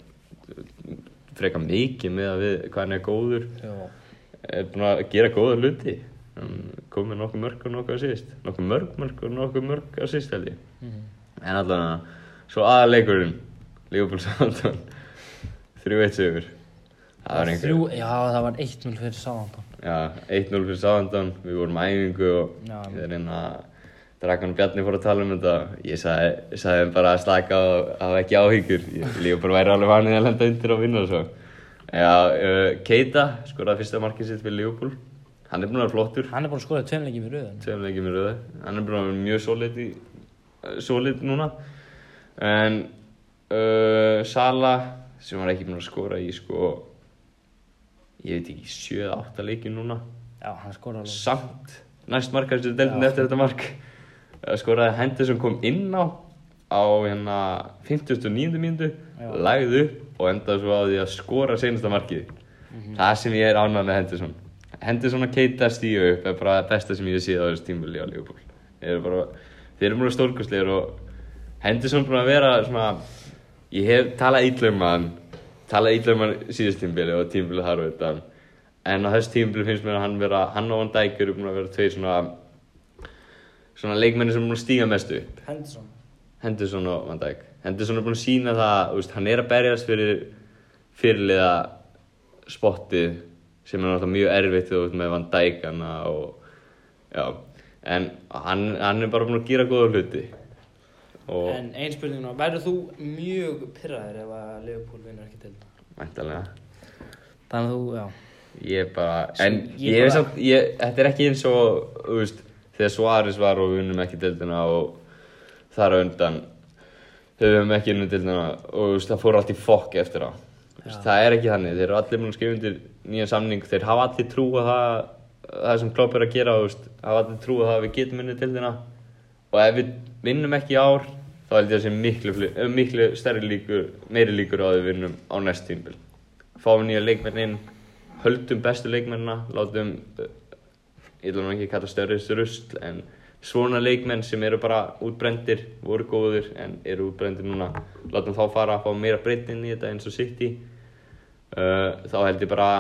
[1.37, 3.47] freka mikið með að við hvað hann er góður.
[3.61, 3.73] Já.
[4.57, 5.97] er búinn að gera góða hluti.
[6.37, 6.55] Hann
[6.93, 8.31] kom með nokkuð mörg og nokkuð að síst.
[8.47, 10.59] Nokkuð mörg mörg og nokkuð mörg að síst held ég.
[10.81, 11.03] Mhm.
[11.43, 12.01] en allan að
[12.49, 13.35] svo aðaleikurinn
[13.93, 14.79] Leopold Southampton
[15.85, 16.47] 3-1 sigur.
[17.27, 19.97] Það var einhver já, það var 1-0 fyrir Sáðantón já,
[20.31, 21.33] 1-0 fyrir Southampton.
[21.45, 22.79] Við vorum æfingu og Já.
[22.95, 23.57] ég er inn að
[24.27, 25.57] Dragan og Bjarni fór að tala um þetta.
[25.87, 28.87] Ég sagði, sagði bara að slaka og hafa ekki áhyggjur.
[29.01, 31.27] Ég Leopold væri alveg vanið að lenda undir og vinna og svo.
[31.87, 34.97] Já, uh, Keita skoraði fyrsta markið sitt fyrir Leopold
[35.51, 36.29] hann er búinn að vera flottur.
[36.33, 38.35] Hann er búin að skora tveim leikið með rauðan tveim leikið með rauði
[38.67, 39.87] hann er búinn að vera mjög solid í
[40.83, 41.49] solid núna.
[42.43, 42.79] En
[43.55, 44.75] uh, Sala
[45.23, 46.71] sem var ekki búinn að skora í sko
[48.27, 50.01] ég veit ekki 7-8 leikið núna.
[50.43, 51.15] Já, hann skora alveg.
[51.15, 51.77] Samt
[52.11, 53.11] næst markastu deildin Já.
[53.11, 53.65] eftir þetta mark
[54.57, 56.05] Skoraði Henderson kom inn á
[56.71, 57.37] á hérna
[57.89, 58.59] 59.
[58.59, 59.29] mínútu Já.
[59.39, 62.25] lagði upp og endaði svo á því að skora senasta markið
[62.77, 62.97] Mhm.
[62.99, 64.35] það sem ég er ánægð með Henderson
[64.83, 67.99] Henderson að keita stíu upp er bara það besta sem ég séð á þessu tímuli
[68.03, 68.37] á Liverpool
[68.83, 70.91] þeir eru mjög stórkostlegir og
[71.61, 72.97] Henderson búin að vera svona
[73.73, 75.07] ég hef talað illa um hann
[75.71, 78.21] talað illa um hann síðust tímbili og tímbili þar og þetta
[78.87, 81.49] en á þessu tímbili finnst mér að hann vera hann og Van Dijk eru búin
[81.49, 82.19] að vera tveir svona
[83.77, 85.87] svona leikmenni sem er búin að stíga mest upp Henderson.
[86.43, 87.43] Henderson og Van Dijk.
[87.65, 90.13] Henderson er búin að sína það, veist, hann er að berjast fyrir
[90.97, 91.51] fyrirliða
[92.53, 93.17] spottið
[93.67, 95.65] sem er náttúrulega mjög erfitt veist með Van Dijk
[96.13, 97.41] og
[97.87, 100.25] en hann, hann er bara búin að gera góða hluti.
[101.27, 105.55] Og en ein spurning nú, verður þú mjög pyrraður ef að Leopold vinnur ekki til
[105.99, 106.45] væntalega
[107.51, 108.07] þannig að þú, já.
[108.67, 112.39] Ég bara, en ég, ég bara- samt, ég, þetta er ekki eins og, þú veist,
[112.77, 114.97] þegar Suárez var og við unnum ekki deildina og
[115.77, 116.41] þar undan
[117.41, 120.31] höfum ekki unnum deildina og það fór allt í fokk eftir á.
[120.77, 122.77] Þú veist, Það er ekki þannig, þeir eru allir múin að skrifa undir
[123.13, 124.97] nýjan samning, þeir hafa allir trú að það,
[125.53, 128.23] það sem Klopp er að gera, veist, hafa allir trú að það að við getum
[128.25, 128.73] unnið deildina
[129.53, 129.93] og ef við
[130.27, 131.07] vinnum ekki í ár,
[131.49, 134.89] þá held ég að sé miklu, eh, miklu stærri líkur, meiri líkur á að við
[134.91, 135.95] vinnum á næst tímbil.
[136.63, 137.59] Fáum nýja leikmenn inn,
[138.25, 140.31] höldum bestu leikmennina, látum, uh,
[141.23, 143.03] ég ætlum nú ekki kalla störrist rusl, en
[143.47, 147.71] svona leikmenn sem eru bara útbrendir, voru góðir en eru útbrendir núna,
[148.13, 150.55] látum þá fara að fá meira breytt inn í þetta eins og City.
[151.57, 152.71] Uh, þá held ég bara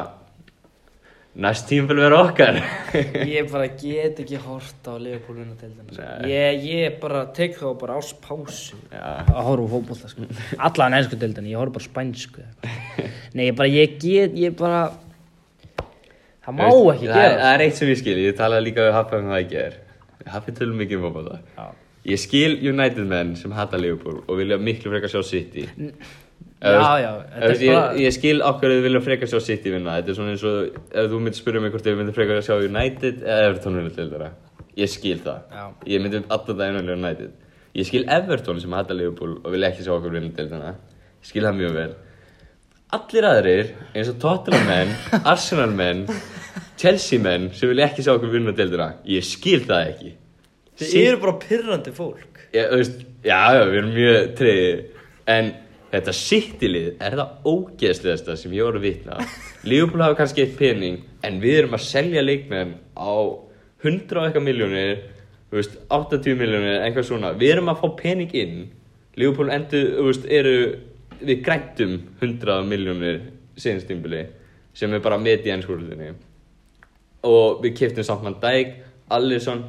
[1.36, 2.58] næst tímbil vera okkar.
[3.36, 7.98] ég bara get ekki hort á vinna til þetta ég, ég bara tek þá bara
[8.00, 10.28] ás pásu að horfa fótbolta sko.
[10.56, 12.46] allan ennsku deildin, ég horfa bara spænsku
[13.36, 14.86] nei, ég bara, ég get, ég bara
[16.46, 18.64] Það má veist, ekki það er- gera Það er eitt sem ég skil, ég talaði
[18.68, 19.74] líka við Haffa um það ekki er
[20.26, 21.38] Haffi tölum mikið um fótbolta.
[21.56, 21.66] Já.
[22.06, 25.64] Ég skil United menn sem hata Liverpool og vilja miklu frekar sjá City.
[26.56, 29.70] Já, já, þetta er ég, bara- ég skil okkur að þið vilja frekar sjá City
[29.74, 29.96] vinna.
[30.00, 32.56] Þetta er svona eins og ef þú myndir spyrja mig hvort ég myndi frekar sjá
[32.64, 34.30] United eða Everton vinna til þeirra.
[34.76, 35.40] Ég skil það.
[35.52, 35.66] Já.
[35.86, 37.30] Ég myndi alltaf daginn velja United.
[37.76, 40.74] Ég skil Everton sem hata Liverpool og vilja ekki sjá okkur vinna til þeirra.
[41.22, 41.94] Ég skil það mjög vel.
[42.96, 44.92] Allir aðrir, eins og Tottenham menn,
[45.32, 46.06] Arsenal menn,
[46.76, 50.10] Chelsea menn sem vilja ekki sjá okkur vinna þeirra Ég skil það ekki.
[50.76, 52.40] Þið City- eru bara pyrrandi fólk.
[52.52, 54.68] Já, veist, já, já, við erum mjög treyði
[55.26, 55.48] En
[55.90, 59.16] þetta sittilið er það ógeðslegasta sem ég voru að vitna.
[59.68, 63.12] Liverpool hafa kannski eitt pening En við erum að selja leikmenn á
[63.82, 64.92] 100 og eitthvað miljónir
[65.52, 67.32] veist, 80 miljónir, eitthvað svona.
[67.38, 68.56] Við erum að fá pening inn.
[69.16, 70.56] Liverpool endur, eru
[71.16, 73.22] Við grættum 100 miljónir
[73.56, 74.26] Sinnstímbili
[74.76, 76.10] Sem er bara með í ennskúrlutinni
[77.24, 78.74] og við keftum samt Van Dijk,
[79.16, 79.64] Alisson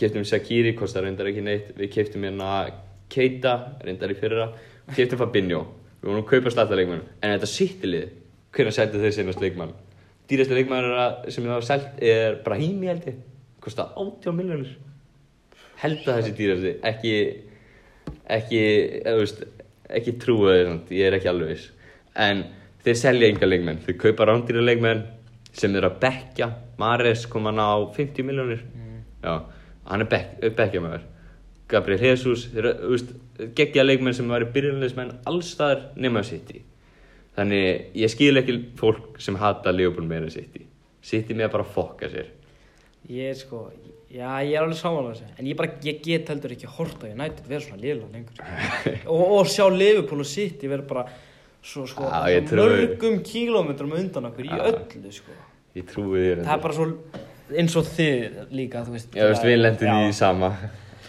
[0.00, 1.74] keftum Shaqiri, kostar reyndar ekki neitt.
[1.76, 2.70] Við keftum hérna
[3.10, 4.48] Keita reyndar í fyrra,
[4.88, 5.64] við keftum Fabinho.
[6.00, 7.02] Við vorum að kaupa slata leikmann.
[7.20, 8.06] En þetta sittilið,
[8.56, 9.74] hvernig sætti þeir sinast leikmann?
[10.30, 10.86] Dýrasti leikmann
[11.28, 13.18] sem við hafa selt er Brahimi held ég.
[13.60, 14.78] Kostar 80 miljonir
[15.80, 17.12] held að þessi dýrasti ekki
[18.30, 18.62] ekki,
[19.04, 19.42] veist,
[19.90, 21.70] ekki samt, ég er ekki alveg viss.
[22.16, 22.44] En
[22.84, 23.80] þeir selja enga leikmenn.
[23.84, 25.02] Þeir kaupa rándýra leikmenn
[25.52, 28.62] sem þeir að bekja Mares kom hann á 50 miljónir
[29.22, 29.34] já,
[29.90, 31.08] hann er bek, bekja með þér
[31.70, 32.48] Gabriel Jesus
[33.56, 36.64] geggja leikmenn sem var í byrjunleismenn allstaðar nema City.
[37.36, 40.66] Þannig ég skil ekki fólk sem hata Leopold meira en City.
[41.00, 42.32] City með að bara fokka sér.
[43.08, 43.62] Ég er sko,
[44.10, 45.30] já ég er alveg samanlega þessu.
[45.38, 48.40] En ég bara, ég get heldur ekki að horta United vera svona liðlega lengur.
[48.40, 48.96] Sko.
[49.14, 51.06] og, og sjá Liverpool og City vera bara
[51.62, 52.04] Svo sko,
[52.48, 54.62] trúi- mörgum kílómetrum undan okkur í Já.
[54.72, 55.32] öllu sko.
[55.76, 56.86] Ég trúi þér Það er bara svo,
[57.56, 59.10] eins og þið líka, þú veist.
[59.14, 60.52] Já, þú veist, við lendum í sama.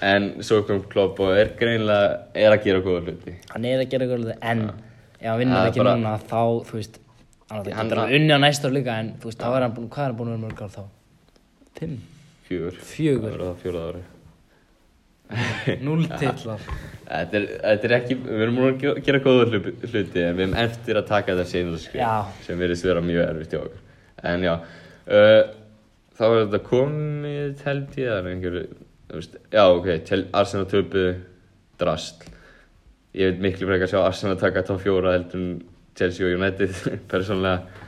[0.02, 3.36] En svo kom Klopp og er greinlega er að gera góða hluti.
[3.54, 6.74] Hann er að gera góðlega, en ef hann vinnur er ekki bara- núna þá, þú
[6.74, 6.98] veist
[7.52, 9.90] Hann getur hann unni á næsta ár líka En þú veist, þá er hann búin,
[9.90, 10.84] hvað er hann búin að vera mörg ár þá?
[11.80, 11.98] Fimm?
[12.48, 12.76] Fjögur.
[12.82, 13.38] Fjögur.
[13.38, 14.02] Það
[15.88, 16.63] Núll titlar.
[17.12, 20.38] Þetta er, þetta er ekki, við erum múin að ge- gera góða hlu- hluti En
[20.38, 22.12] við erum eftir að taka þetta seinlega Já.
[22.46, 23.82] Sem verðist vera mjög erfitt hjá okkur.
[24.32, 25.41] En já uh,
[26.22, 28.58] Þá er þetta komið held ég Það einhver,
[29.12, 29.89] þú veist Já, ok,
[30.41, 31.06] Arsenal töpu
[31.82, 32.28] Drast.
[33.17, 35.54] Ég veit miklu frekar að sjá Arsenal taka top fjóra heldur en
[36.00, 36.76] Chelsea og United
[37.12, 37.80] Persónlega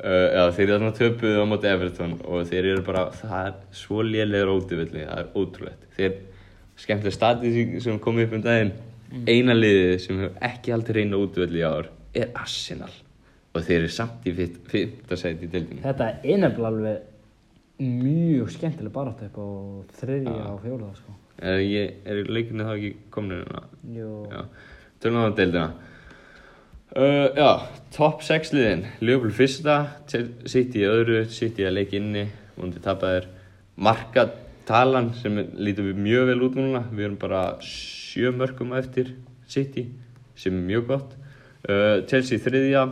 [0.00, 3.98] Uh, þeir eru þarna töpuðu á móti Everton og þeir eru bara, það er svo
[4.06, 5.82] lélegur ótivilli, það er ótrúlegt.
[5.98, 6.14] Þeir,
[6.80, 8.72] skemmtilega statisík sem kom upp um daginn,
[9.28, 12.92] eina liðið sem hefur ekki haldið reyna ótivilli í ár er Arsenal
[13.50, 15.82] og þeir eru samt í fyrta sæti í deildinu.
[15.82, 17.06] Þetta er nefnilega alveg
[17.80, 19.46] mjög skemmtileg barátt upp á
[20.00, 21.14] þriðja og fjóruða sko.
[21.40, 21.62] Er,
[22.04, 23.40] er leikinu þá ekki komin.
[23.96, 24.42] Já,
[25.02, 25.70] tölum á deildina.
[26.90, 27.50] Uh, já,
[27.94, 29.76] top 6 liðin, Liverpool fyrsta,
[30.10, 32.24] City í öðru, City að leik inni,
[32.58, 33.28] vondi tapaðir.
[34.70, 39.16] Markatalan sem lítur við mjög vel út núna, við erum bara sjö mörgum eftir
[39.50, 39.88] City,
[40.38, 41.16] sem er mjög gott.
[41.66, 42.84] Uh, Chelsea í þriðja,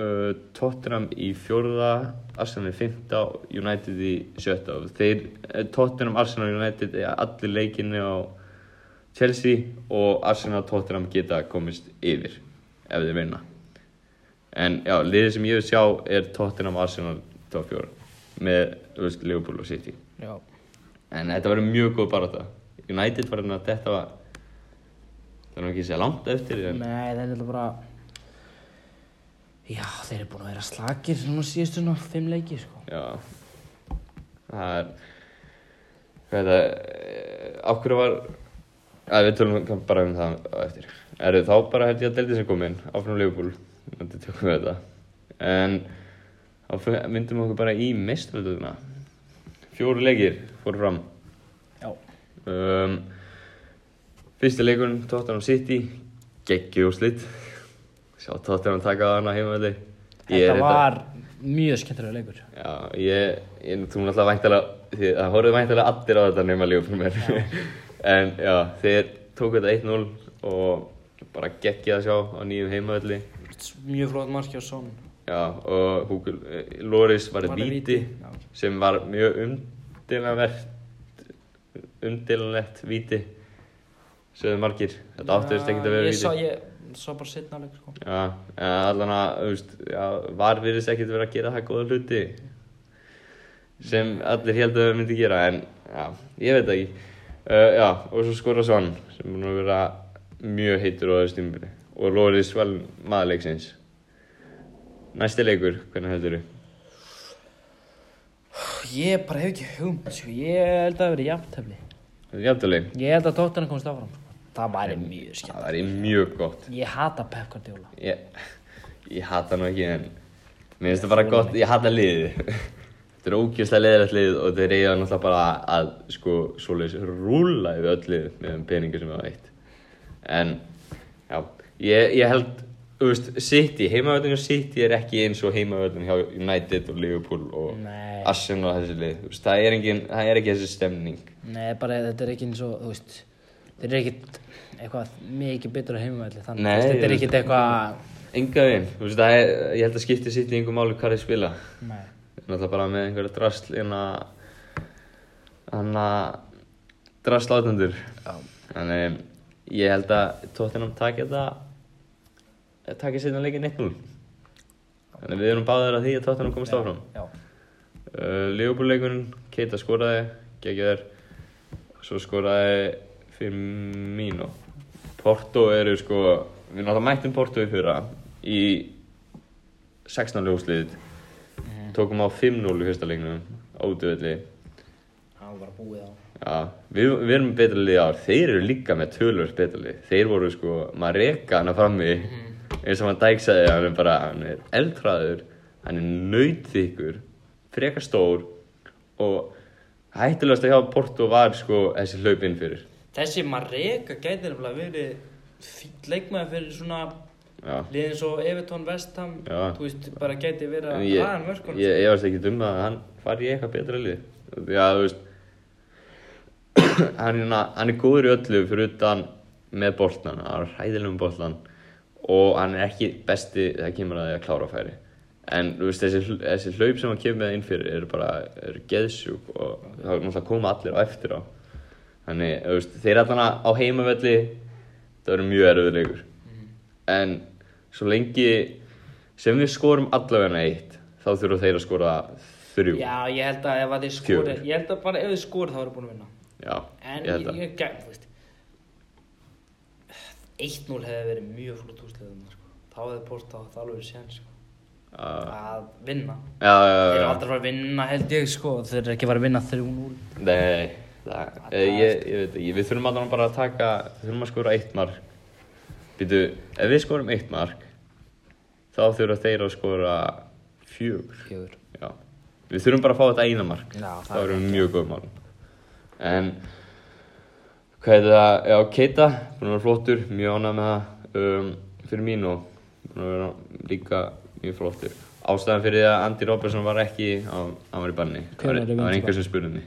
[0.00, 4.78] uh, Tottenham í fjórða, Arsenal í fymta og United í sjötta.
[4.96, 8.24] Þeir, eh, Tottenham, Arsenal og United er allir leikinni á
[9.12, 12.40] Chelsea og Arsenal og Tottenham geta komist yfir
[12.88, 13.44] ef þeir vinna
[14.56, 17.18] en já, liðið sem ég vil sjá er Tottenham Arsenal
[17.50, 17.88] top 4
[18.40, 20.38] með, Liverpool og City Já.
[21.10, 22.46] En þetta verður mjög góð barata
[22.88, 24.08] United var hérna að þetta var
[25.48, 27.68] það er nú ekki að segja langt eftir en Nei, það er þetta bara
[29.68, 32.78] Já, þeir eru búin að vera slakir svona síðustu svona fimm leiki sko.
[32.88, 33.02] já.
[34.48, 34.86] Það er
[36.30, 36.62] hvað er það?
[37.68, 38.14] Af hverju var
[39.18, 40.88] að við tölum bara um það eftir.
[41.18, 43.52] Er þá bara held ég að deldi sem komin áfram Liverpool.
[43.98, 44.74] Þetta tökum við þetta.
[45.52, 45.76] En
[46.68, 48.72] þá myndum við okkur bara í mestraldöðuna
[49.76, 50.98] fjóru leikir fóru fram
[51.82, 51.90] Já.
[52.52, 52.96] um,
[54.40, 55.82] fyrsti leikurinn Tottenham City
[56.48, 57.24] geggju úrslit
[58.20, 59.74] sjá Tottenham taka hana heimavelli
[60.28, 60.98] Ég er Þetta var
[61.40, 66.22] mjög skemmtilega leikur Já, ég, ég þú náttúrulega væntalega, því það horfðu væntalega allir á
[66.26, 66.68] þetta nema
[67.00, 67.18] mér.
[68.14, 70.04] en já, þeir tóku þetta 1-0
[70.52, 73.20] og bara geggið að sjá á nýjum heimavöldi.
[73.88, 74.90] Mjög flott marki á Son
[75.28, 76.32] Já, og Hugo
[76.88, 77.96] Loris var það víti víti?
[78.22, 78.28] Já.
[78.56, 79.77] sem var mjög umdelanvert,
[82.08, 83.22] umdelanlegt víti,
[84.38, 84.94] sögðu margir.
[85.16, 87.94] Þetta áttuðist ekkert að vera sá, ég sá bara setna leik sko.
[88.08, 89.56] Allan að,
[90.38, 92.22] var virðist ekkert vera að gera það góða hluti.
[93.84, 96.04] sem allir heldur að myndi gera en já,
[96.42, 96.86] ég veit ekki
[97.46, 99.78] uh, já, og svo skora Svann sem búin að vera
[100.42, 103.72] mjög heitur á þessu tímabili og Lóris vel maðurleiksins
[105.18, 106.57] næsti leikur, hvernig heldur þú?
[108.94, 110.28] Ég bara hef ekki hugmynd, sko.
[110.30, 111.76] Ég held að það veri jafntefni.
[112.28, 114.24] Þetta er jafnveg, Ég held að tóttina komst áfram, sko.
[114.58, 115.58] Það væri mjög skemmt.
[115.62, 117.86] það er mjög gott Ég hata Pep Guardiola.
[118.02, 118.18] ég,
[119.14, 120.08] ég hata nú ekki en
[120.80, 124.74] mér finnst það bara gott, ég hata liðið þetta er ógjörsta liðilegt lið og þeir
[124.74, 125.44] eiga náttúrulega bara
[125.76, 129.46] að sko svoleiðis rúla yfir öll lið með peningu sem hafa eitt
[130.40, 130.52] en
[131.30, 131.38] já,
[131.78, 132.64] ég, ég held
[132.98, 137.46] þú veist, City, heimavöldin hjá City er ekki eins og heimavöldin hjá United og Liverpool
[137.52, 138.20] og Nei.
[138.28, 141.18] Arsenal og þessi lið, þú veist, það er, engin, það er ekki þessi stemning.
[141.54, 143.18] Nei, bara þetta er ekki eins og, þú veist,
[143.78, 144.40] þetta er ekkit
[144.78, 148.02] eitthvað mikið betur á heimavælli, þannig, veist, þetta er ekkit eitthvað,
[148.42, 151.14] enga veginn, þú veist, það er, ég held að skipti City í einhver máli hvað
[151.14, 151.52] þeir spila.
[151.86, 152.02] Nei,
[152.48, 154.02] náttúrulega bara með einhverja drasl hérna
[155.68, 156.38] hann að
[157.28, 158.34] drasl átendur já,
[158.72, 159.18] þannig
[159.76, 161.67] ég held að Tottenham taki þetta
[163.00, 163.90] taki sérna leikin 1-0
[165.18, 167.00] þannig við erum báðir að því að Tottenham komast áfram.
[168.14, 169.24] uh, leikurinn
[169.54, 170.28] Keita skoraði
[170.62, 171.02] geggjaður.
[172.06, 172.94] Svo skoraði
[173.38, 174.48] Firmino.
[175.18, 176.20] Porto eru sko
[176.70, 177.96] við náttúrulega mættum Porto í fyrra
[178.46, 178.62] í
[180.08, 180.94] 16 ljósliðið
[181.96, 183.42] tókum á 5-0 í fyrsta leiknum
[183.82, 184.34] átöðli
[185.38, 186.58] það var búið á, Já,
[186.94, 188.18] við, við erum betra lið í ár.
[188.22, 189.96] Þeir eru líka með tölvöld betra lið.
[190.06, 192.12] Þeir voru sko, maður reka hana frammi
[192.82, 195.44] eins og hann Dæk sagði hann er bara, hann er eldræður
[195.84, 197.20] hann er nautþykkur
[197.74, 198.44] frekar stór
[199.22, 199.54] og
[200.16, 202.84] hættulegast að hjá Porto var sko þessi hlaup inn fyrir.
[203.16, 205.16] Þessi Mareka gæti nefnilega verið
[205.64, 207.00] fýll leikmaður fyrir svona
[207.92, 212.12] liðin svo Evertón Vestham, þú veist, bara gæti verið að ég, ræða mörkunum, ég, ég
[212.12, 214.20] varst ekki um að hann fari í eitthvað betra lið.
[214.70, 215.24] Já, þú veist
[217.22, 219.26] hann, hann er góður í öllu fyrir utan
[219.74, 221.58] með boltan, hann er hræðilegum boltan
[222.28, 224.94] og hann er ekki besti þegar kemur að því að klára færi.
[225.58, 228.32] En veist, þessi, þessi hlaup sem hann kemur með inn fyrir eru bara,
[228.68, 231.40] eru geðsjúk og það er náttúrulega að koma allir á eftir á.
[232.28, 234.34] Þannig, veist, þeir allan á heimavelli
[235.24, 236.22] það verður mjög erfiður leikur.
[237.08, 237.34] En
[237.96, 238.50] svo lengi
[239.40, 242.14] sem við skorum allavega eitt þá þurfa þeir að skora
[242.74, 242.96] þrjú.
[243.00, 245.80] Já, ég held að ef þið skori, ég held að bara ef þið skori þá
[245.86, 248.27] eru búin að vinna, Já, en ég held ég, að ég veist
[250.58, 254.44] 1-0 hefði verið mjög flott úsliðum, sko, þá hefði Porto átt alveg sér, sko,
[255.08, 258.98] Já, að vinna, já, já, þeir eru aldrei fara að vinna held ég, sko, þeir
[259.00, 260.08] eru ekki fara að vinna 3-0,
[260.44, 260.90] Nei,
[261.24, 263.88] það, eh, ég, ég veit ekki, við þurfum allavega bara að taka,
[264.18, 265.24] við þurfum að skora eitt mark.
[266.18, 266.40] Býtu,
[266.76, 267.84] ef við skorum eitt mark
[268.98, 270.14] þá þurfa þeir að skora
[270.90, 271.42] fjögur.
[271.46, 272.08] Fjögur, Já,
[272.72, 273.94] við þurfum bara að fá þetta eina mark.
[273.94, 275.28] Já, það Það er verður mjög góð mál
[276.18, 276.48] En
[278.08, 278.54] Hvað er það?
[278.70, 279.24] Já, Keita
[279.58, 281.66] Búin að vera flottur, mjög ánægð með það um,
[282.08, 282.60] Fyrir mín og
[283.04, 283.48] Búin að vera
[283.90, 284.20] líka
[284.62, 285.16] mjög flottur
[285.52, 288.86] Ástæðan fyrir því að Andy Robertson var ekki Hann var í banni Það var, það
[288.88, 289.82] var vinstri einhver sem spurði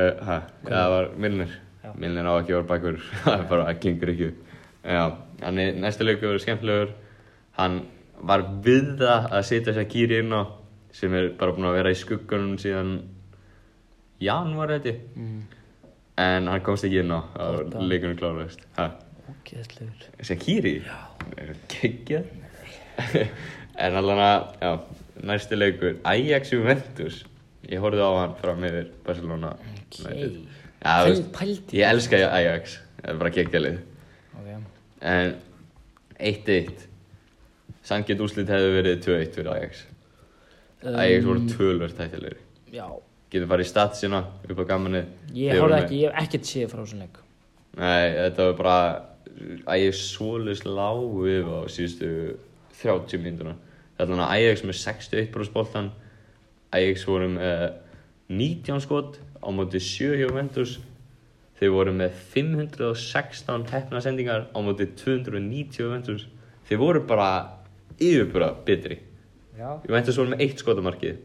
[0.00, 0.30] uh,
[0.70, 1.90] Það var Milner Já.
[1.92, 2.96] Milner á ekki vera bakur
[3.26, 4.28] Það bara, klingur ekki.
[4.88, 5.02] Já,
[5.42, 6.94] hann er næsta leikur verður skemmtilegur
[7.58, 7.76] Hann
[8.30, 10.48] var við það að setja þess að kýri inn á
[10.96, 12.96] sem er bara búin að vera í skuggunum síðan
[14.24, 15.44] janúar ég mm.
[16.20, 17.78] En hann komst ekki inn á já.
[17.82, 20.74] leikunum kláraðist ógeðslegur, sem kýri?
[20.84, 20.98] Já.
[21.72, 22.22] Gekkja
[23.84, 24.72] en allan að, já,
[25.26, 27.22] næsti leikur Ajax Juventus.
[27.66, 30.38] Ég horfði á hann frá meður Barcelona ok, United.
[30.84, 32.78] Já, þú veist, ég elska Ajax.
[33.00, 33.80] Það er bara gekkjalið
[34.38, 34.70] ok,
[35.04, 35.34] En
[36.20, 36.86] 1-1
[37.84, 39.84] Sanngjönd úslit hefði verið 2-1 fyrir Ajax.
[40.84, 42.44] Um, Ajax voru tölvöld tættilegri
[42.74, 42.86] já,
[43.34, 45.00] Getur farið í statsina upp á gammanu
[45.34, 47.20] ég horfði ekki, ég hef ekkert séð frá þessum leik,
[47.74, 48.78] Nei, þetta var bara
[49.74, 52.10] Ajax svolis lágu yfir á síðustu
[52.78, 53.56] 30 mínútuna.
[53.98, 55.90] Þetta var Ajax með 61% boltan
[56.74, 57.64] Ajax voru með
[58.30, 60.78] 19 skot á móti 7 hjá Ventus
[61.58, 66.26] Þeir voru með 516 hefna sendingar á móti 290 hjá Ventus
[66.68, 67.28] Þeir voru bara
[67.98, 68.98] yfirbúra betri.
[69.54, 71.18] Já, Ég að svo með eitt skotamarkið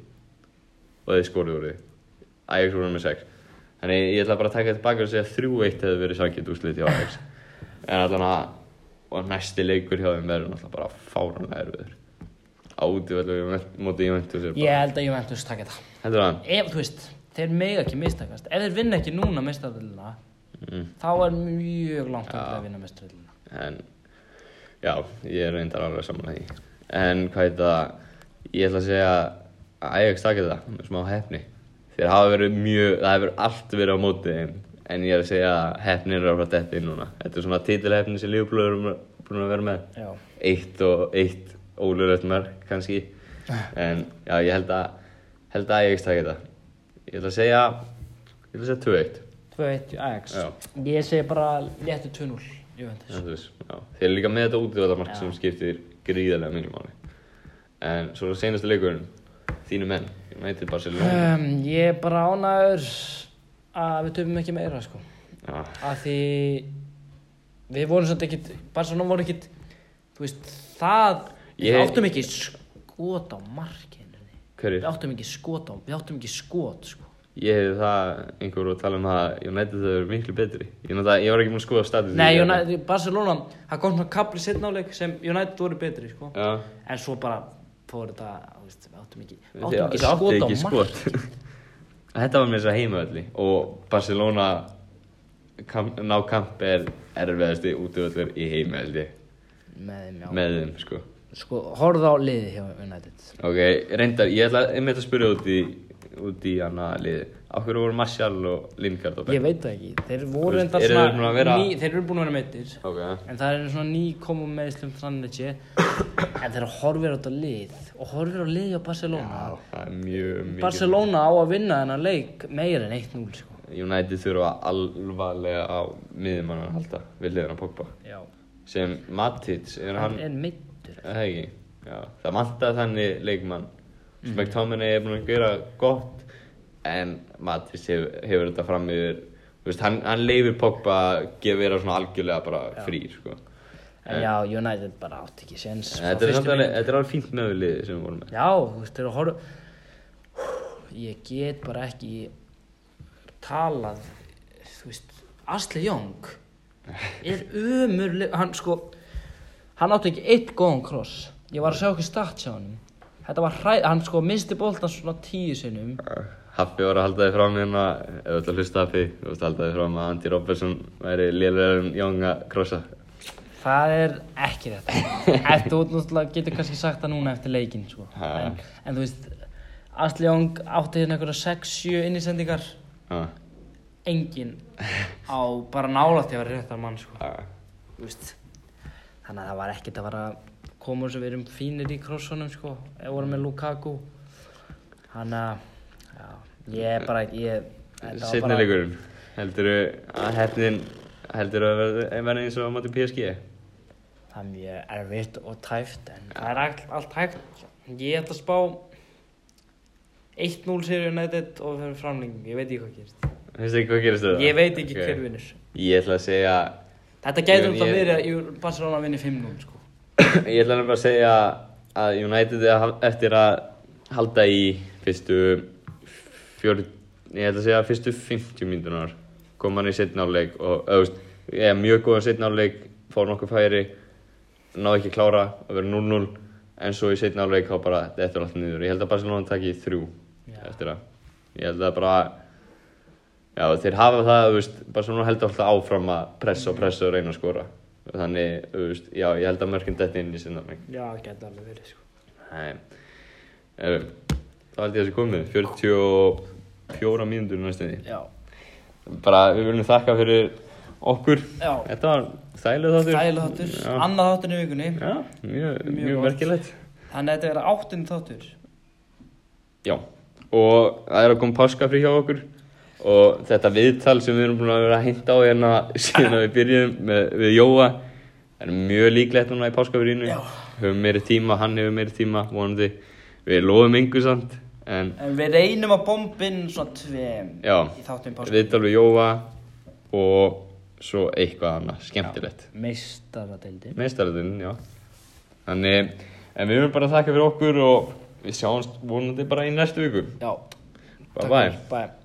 [1.08, 1.89] og þeir skoruðu úr því
[2.56, 3.26] Ajax voru með sex.
[3.80, 6.80] Þannig ég ætla bara að taka tilbaka og segja að 3-1 hefði verið sannkjönd úrslit
[6.82, 7.20] hjá Ajax.
[7.88, 8.56] En allan að
[9.10, 11.94] og næsti leikur hjá þeim verður náttúrulega bara fáranlega erfiður.
[12.80, 16.38] Átívallu móti Juventus er ég bara held að Juventus takk þetta, Heldur það?
[16.58, 20.16] ef, þú veist, þeir mega ekki mistakast, ef þeir vinna ekki núna mistadöluna,
[20.60, 20.88] Mm.
[21.00, 23.78] þá er mjög langt að að vinna mistadöluna, En
[24.84, 24.94] já,
[25.24, 26.58] ég er reyndar alveg saman að því.
[26.90, 27.92] En hvað heit það
[28.54, 29.34] Ég ætla að segja
[29.82, 31.40] Ajax takir það, með smá hefni
[32.00, 34.56] þeir hafa verið mjög, það hefur allt verið á móti þeim
[34.90, 37.46] en ég er að segja að hefnin er að fara þetta inn núna þetta er
[37.46, 38.96] svona titilhefni sem Liverpool eru
[39.28, 40.10] búin að vera með Já.
[40.52, 43.04] eitt og eitt ólulegt mark kannski
[43.86, 44.96] en já, ég held að
[45.54, 46.46] held að Ajax takir það
[47.10, 49.26] ég ætla að segja ég ætla að segja 2-1
[49.60, 50.36] 2-1 Ajax.
[50.40, 50.48] Já.
[50.88, 51.50] Ég segi bara
[51.84, 52.40] léttu 2-0
[52.80, 53.12] Juventus.
[53.12, 53.76] Já, þú veist, já.
[54.00, 55.18] Þeir eru líka með þetta útíðvöldamark Já.
[55.20, 56.94] sem skiptir gríðarlega miklu máli.
[57.90, 59.04] En svo er senastu leikurinn,
[59.70, 61.10] þínu menn, ég meinti Barcelona.
[61.36, 62.86] Um, ég er bara ánægur
[63.80, 65.00] að við töfum ekki meira sko.
[65.46, 66.18] Já, Af því
[67.74, 69.50] við vorum svolítið ekkit, Barcelona voru ekkit,
[70.18, 70.50] þú veist,
[70.80, 71.22] það,
[71.60, 74.24] Ég- við áttum ekki skot á markinu.
[74.26, 74.82] Við hverju?
[74.90, 77.06] áttum ekki skot á, við áttum ekki skot sko.
[77.40, 80.66] Ég hefði það einhver að tala um að United eru miklu betri.
[80.84, 82.16] Ég, náttúrulega- ég var ekki múin að skoða status.
[82.16, 86.32] Nei, United, Barcelona, það kom svona kapli setnáleik sem United voru betri sko.
[86.36, 86.60] Já,
[86.90, 87.44] En svo bara
[87.88, 91.00] fór þetta, veist, við áttum ekki, áttum ekki skot á ekki skot.
[92.20, 94.46] Þetta var með þess að heimaölli og Barcelona
[95.70, 96.88] kam, ná kamp er
[97.20, 99.06] erfiðasti útíðvöldur í heimaöldi
[99.80, 100.30] Með þeim, já.
[100.36, 101.02] með þeim, sko.
[101.40, 103.28] Sko, horfðu á liði hjá United.
[103.48, 103.60] Ok,
[104.02, 105.60] reyndar, ég ætla einmitt að spyrja út í,
[106.26, 107.28] út í hana liði.
[107.60, 110.82] Akkur voru Martial og Lingard á Ég veit það ekki, þeir Þú voru veist, enda
[110.84, 112.74] eru svona, þeir búin að vera- ný, þeir eru búin að vera meittir.
[112.90, 113.00] Ok,
[113.30, 115.40] En það er svona ný komum með Íslum þannig
[116.44, 119.30] En þeir horfir á þetta lið Og horfir á lið á Barcelona.
[119.30, 123.58] Já, það er mjög mjög Barcelona á að vinna þennan leik meira en 1-0 sko.
[123.70, 125.82] United þurfa alvarlega á
[126.16, 127.88] miðjumann að halda við liðan á Pogba.
[128.08, 128.20] Já.
[128.70, 130.54] Sem Matic, er Hann hann, er
[130.90, 131.46] er það ekki?
[131.90, 133.68] Já, það vantar þannig leikmann.
[134.22, 134.36] Mhm.
[134.36, 136.24] McTominay er búin að gera gott
[136.86, 139.22] en Matic hefur, hefur þetta fram yfir
[139.80, 140.98] hann, hann leifir Pogba
[141.44, 143.36] að vera svona algjörlega bara frýr sko.
[144.06, 145.92] En já, United bara átt ekki séns.
[146.00, 148.32] Þetta er alveg, þetta er alveg fínt liði sem við vorum með.
[148.34, 149.58] Já, þú veist, eru að horfa
[151.00, 152.14] Ég get bara ekki
[153.46, 154.00] talað
[154.80, 155.18] Þú veist,
[155.50, 156.32] Asli Young
[157.22, 158.80] er umurleg hann sko
[159.80, 161.30] hann átti ekki eitt góðan kross.
[161.54, 162.72] Ég var að sjá okkur stats á hann
[163.30, 165.92] þetta var hræð, hann sko misti boltan svona tíu sinnum.
[166.58, 169.38] Haffi var að halda þig fram hérna ef þú ætla að hlusta Haffi, þú ætla
[169.38, 170.74] að halda þig fram að Andy Robertson
[171.04, 172.82] væri en Young að krossa
[173.64, 174.16] það er
[174.48, 174.96] ekki þetta
[175.56, 178.08] eftir út náttúrulega getur kannski sagt það núna eftir leikin sko.
[178.16, 179.30] En, en þú veist
[180.00, 182.64] Asli Young átti hérna einhverja 6-7 innisendingar
[183.10, 183.24] Ha,
[184.06, 184.52] engin
[185.26, 185.42] á
[185.74, 187.18] bara nálægt að vera réttar mann sko.
[187.98, 188.36] Þú veist.
[189.26, 190.22] þannig að það var ekkert að vera
[190.80, 193.96] komur sem við erum fínir í krossunum sko, eða vorum með Lukaku
[195.16, 195.66] hann að
[196.16, 196.30] já,
[196.78, 197.68] ég er bara ég,
[198.06, 198.96] leikurinn,
[199.36, 199.70] heldur
[200.14, 200.80] að hefnin
[201.34, 203.34] heldur að verða eins og á móti PSG?
[204.40, 207.38] Það er mjög erfitt og tæft en það er allt, allt hægt
[208.00, 208.58] ég ætla að spá
[210.40, 213.26] 1-0 sér United og við fyrir framlenging ég veit ekki hvað gerist
[213.60, 214.44] Veistu ekki hvað gerist það?
[214.46, 215.02] ég veit ekki Ok.
[215.04, 215.48] hver vinnur
[215.80, 216.54] Ég ætla að segja,
[217.26, 219.76] þetta Ég- um það ég- verið að Jú- Barcelona vinni 5-0 sko.
[220.54, 221.34] ég ætla nefnilega að segja
[222.00, 222.64] að United
[223.10, 223.60] eftir að
[224.16, 224.62] halda í
[225.04, 225.38] fyrstu
[226.62, 226.86] fjör,
[227.36, 229.12] ég ætla að segja fyrstu 50 mínútunar
[229.60, 231.20] kom hann í setna áleik og auðvist,
[231.52, 232.80] ég er mjög góðan setna áleik
[233.14, 233.84] fór nokkuð færi
[234.76, 236.28] náði ekki að klára að vera 0-0
[236.80, 239.48] en svo í setna áleik þá bara þetta er alltaf niður ég held að Barcelona
[239.50, 240.02] taki þrjú
[240.50, 240.60] Já.
[240.70, 242.14] eftir það ég held að bara
[243.60, 247.34] já þeir hafa það veist, Barcelona heldur alltaf áfram að pressa og pressa og reyna
[247.34, 247.66] að skora
[248.10, 251.90] þannig veist, já ég held að mörkin þetta inn í áleik já, gæti alveg verið
[251.92, 252.06] sko.
[252.50, 252.74] Nei,
[253.80, 258.00] þá held ég að þessi komið, 44 mínútur næstunni.
[258.08, 258.20] já,
[259.26, 260.50] Bara við viljum þakka fyrir
[261.02, 261.44] okkur.
[261.62, 262.26] já Þetta var
[262.64, 263.16] þægileg þáttur.
[263.18, 265.14] Þægileg þáttur, Já, annað þáttur í vikunni Já
[265.54, 266.70] mjög, Mjög merkilegt.
[267.10, 268.48] Þannig að þetta er áttinn þáttur
[269.90, 269.96] Já,
[270.52, 272.42] og það er að koma páskafrí hjá okkur
[273.10, 275.70] og þetta viðtal sem við erum búin að vera að hinta á hérna
[276.06, 277.86] síðan að við byrjum með, við Jóa
[278.60, 280.28] er mjög líklegt núna í páskafrínu.
[280.28, 280.40] Já.
[280.82, 282.90] Höfum meiri tíma, hann hefur meiri tíma, vonandi.
[283.48, 284.52] Við lofum yngu samt,
[284.84, 287.78] en En við reynum að bombin svona tveim já.
[287.96, 289.30] í þáttum páska viðtal við Jóa
[290.20, 290.60] og
[291.04, 292.68] svo eitthvað annað skemmtilegt.
[292.86, 293.98] Meistaradeildin.
[294.00, 294.74] Meðstæðarinn, já.
[295.70, 296.14] Þannig,
[296.56, 300.26] en við viljum bara þakka fyrir okkur og við sjáumst vonandi bara í næstu viku.
[300.42, 300.56] Já.
[301.40, 301.76] Bye.
[301.92, 302.19] Bye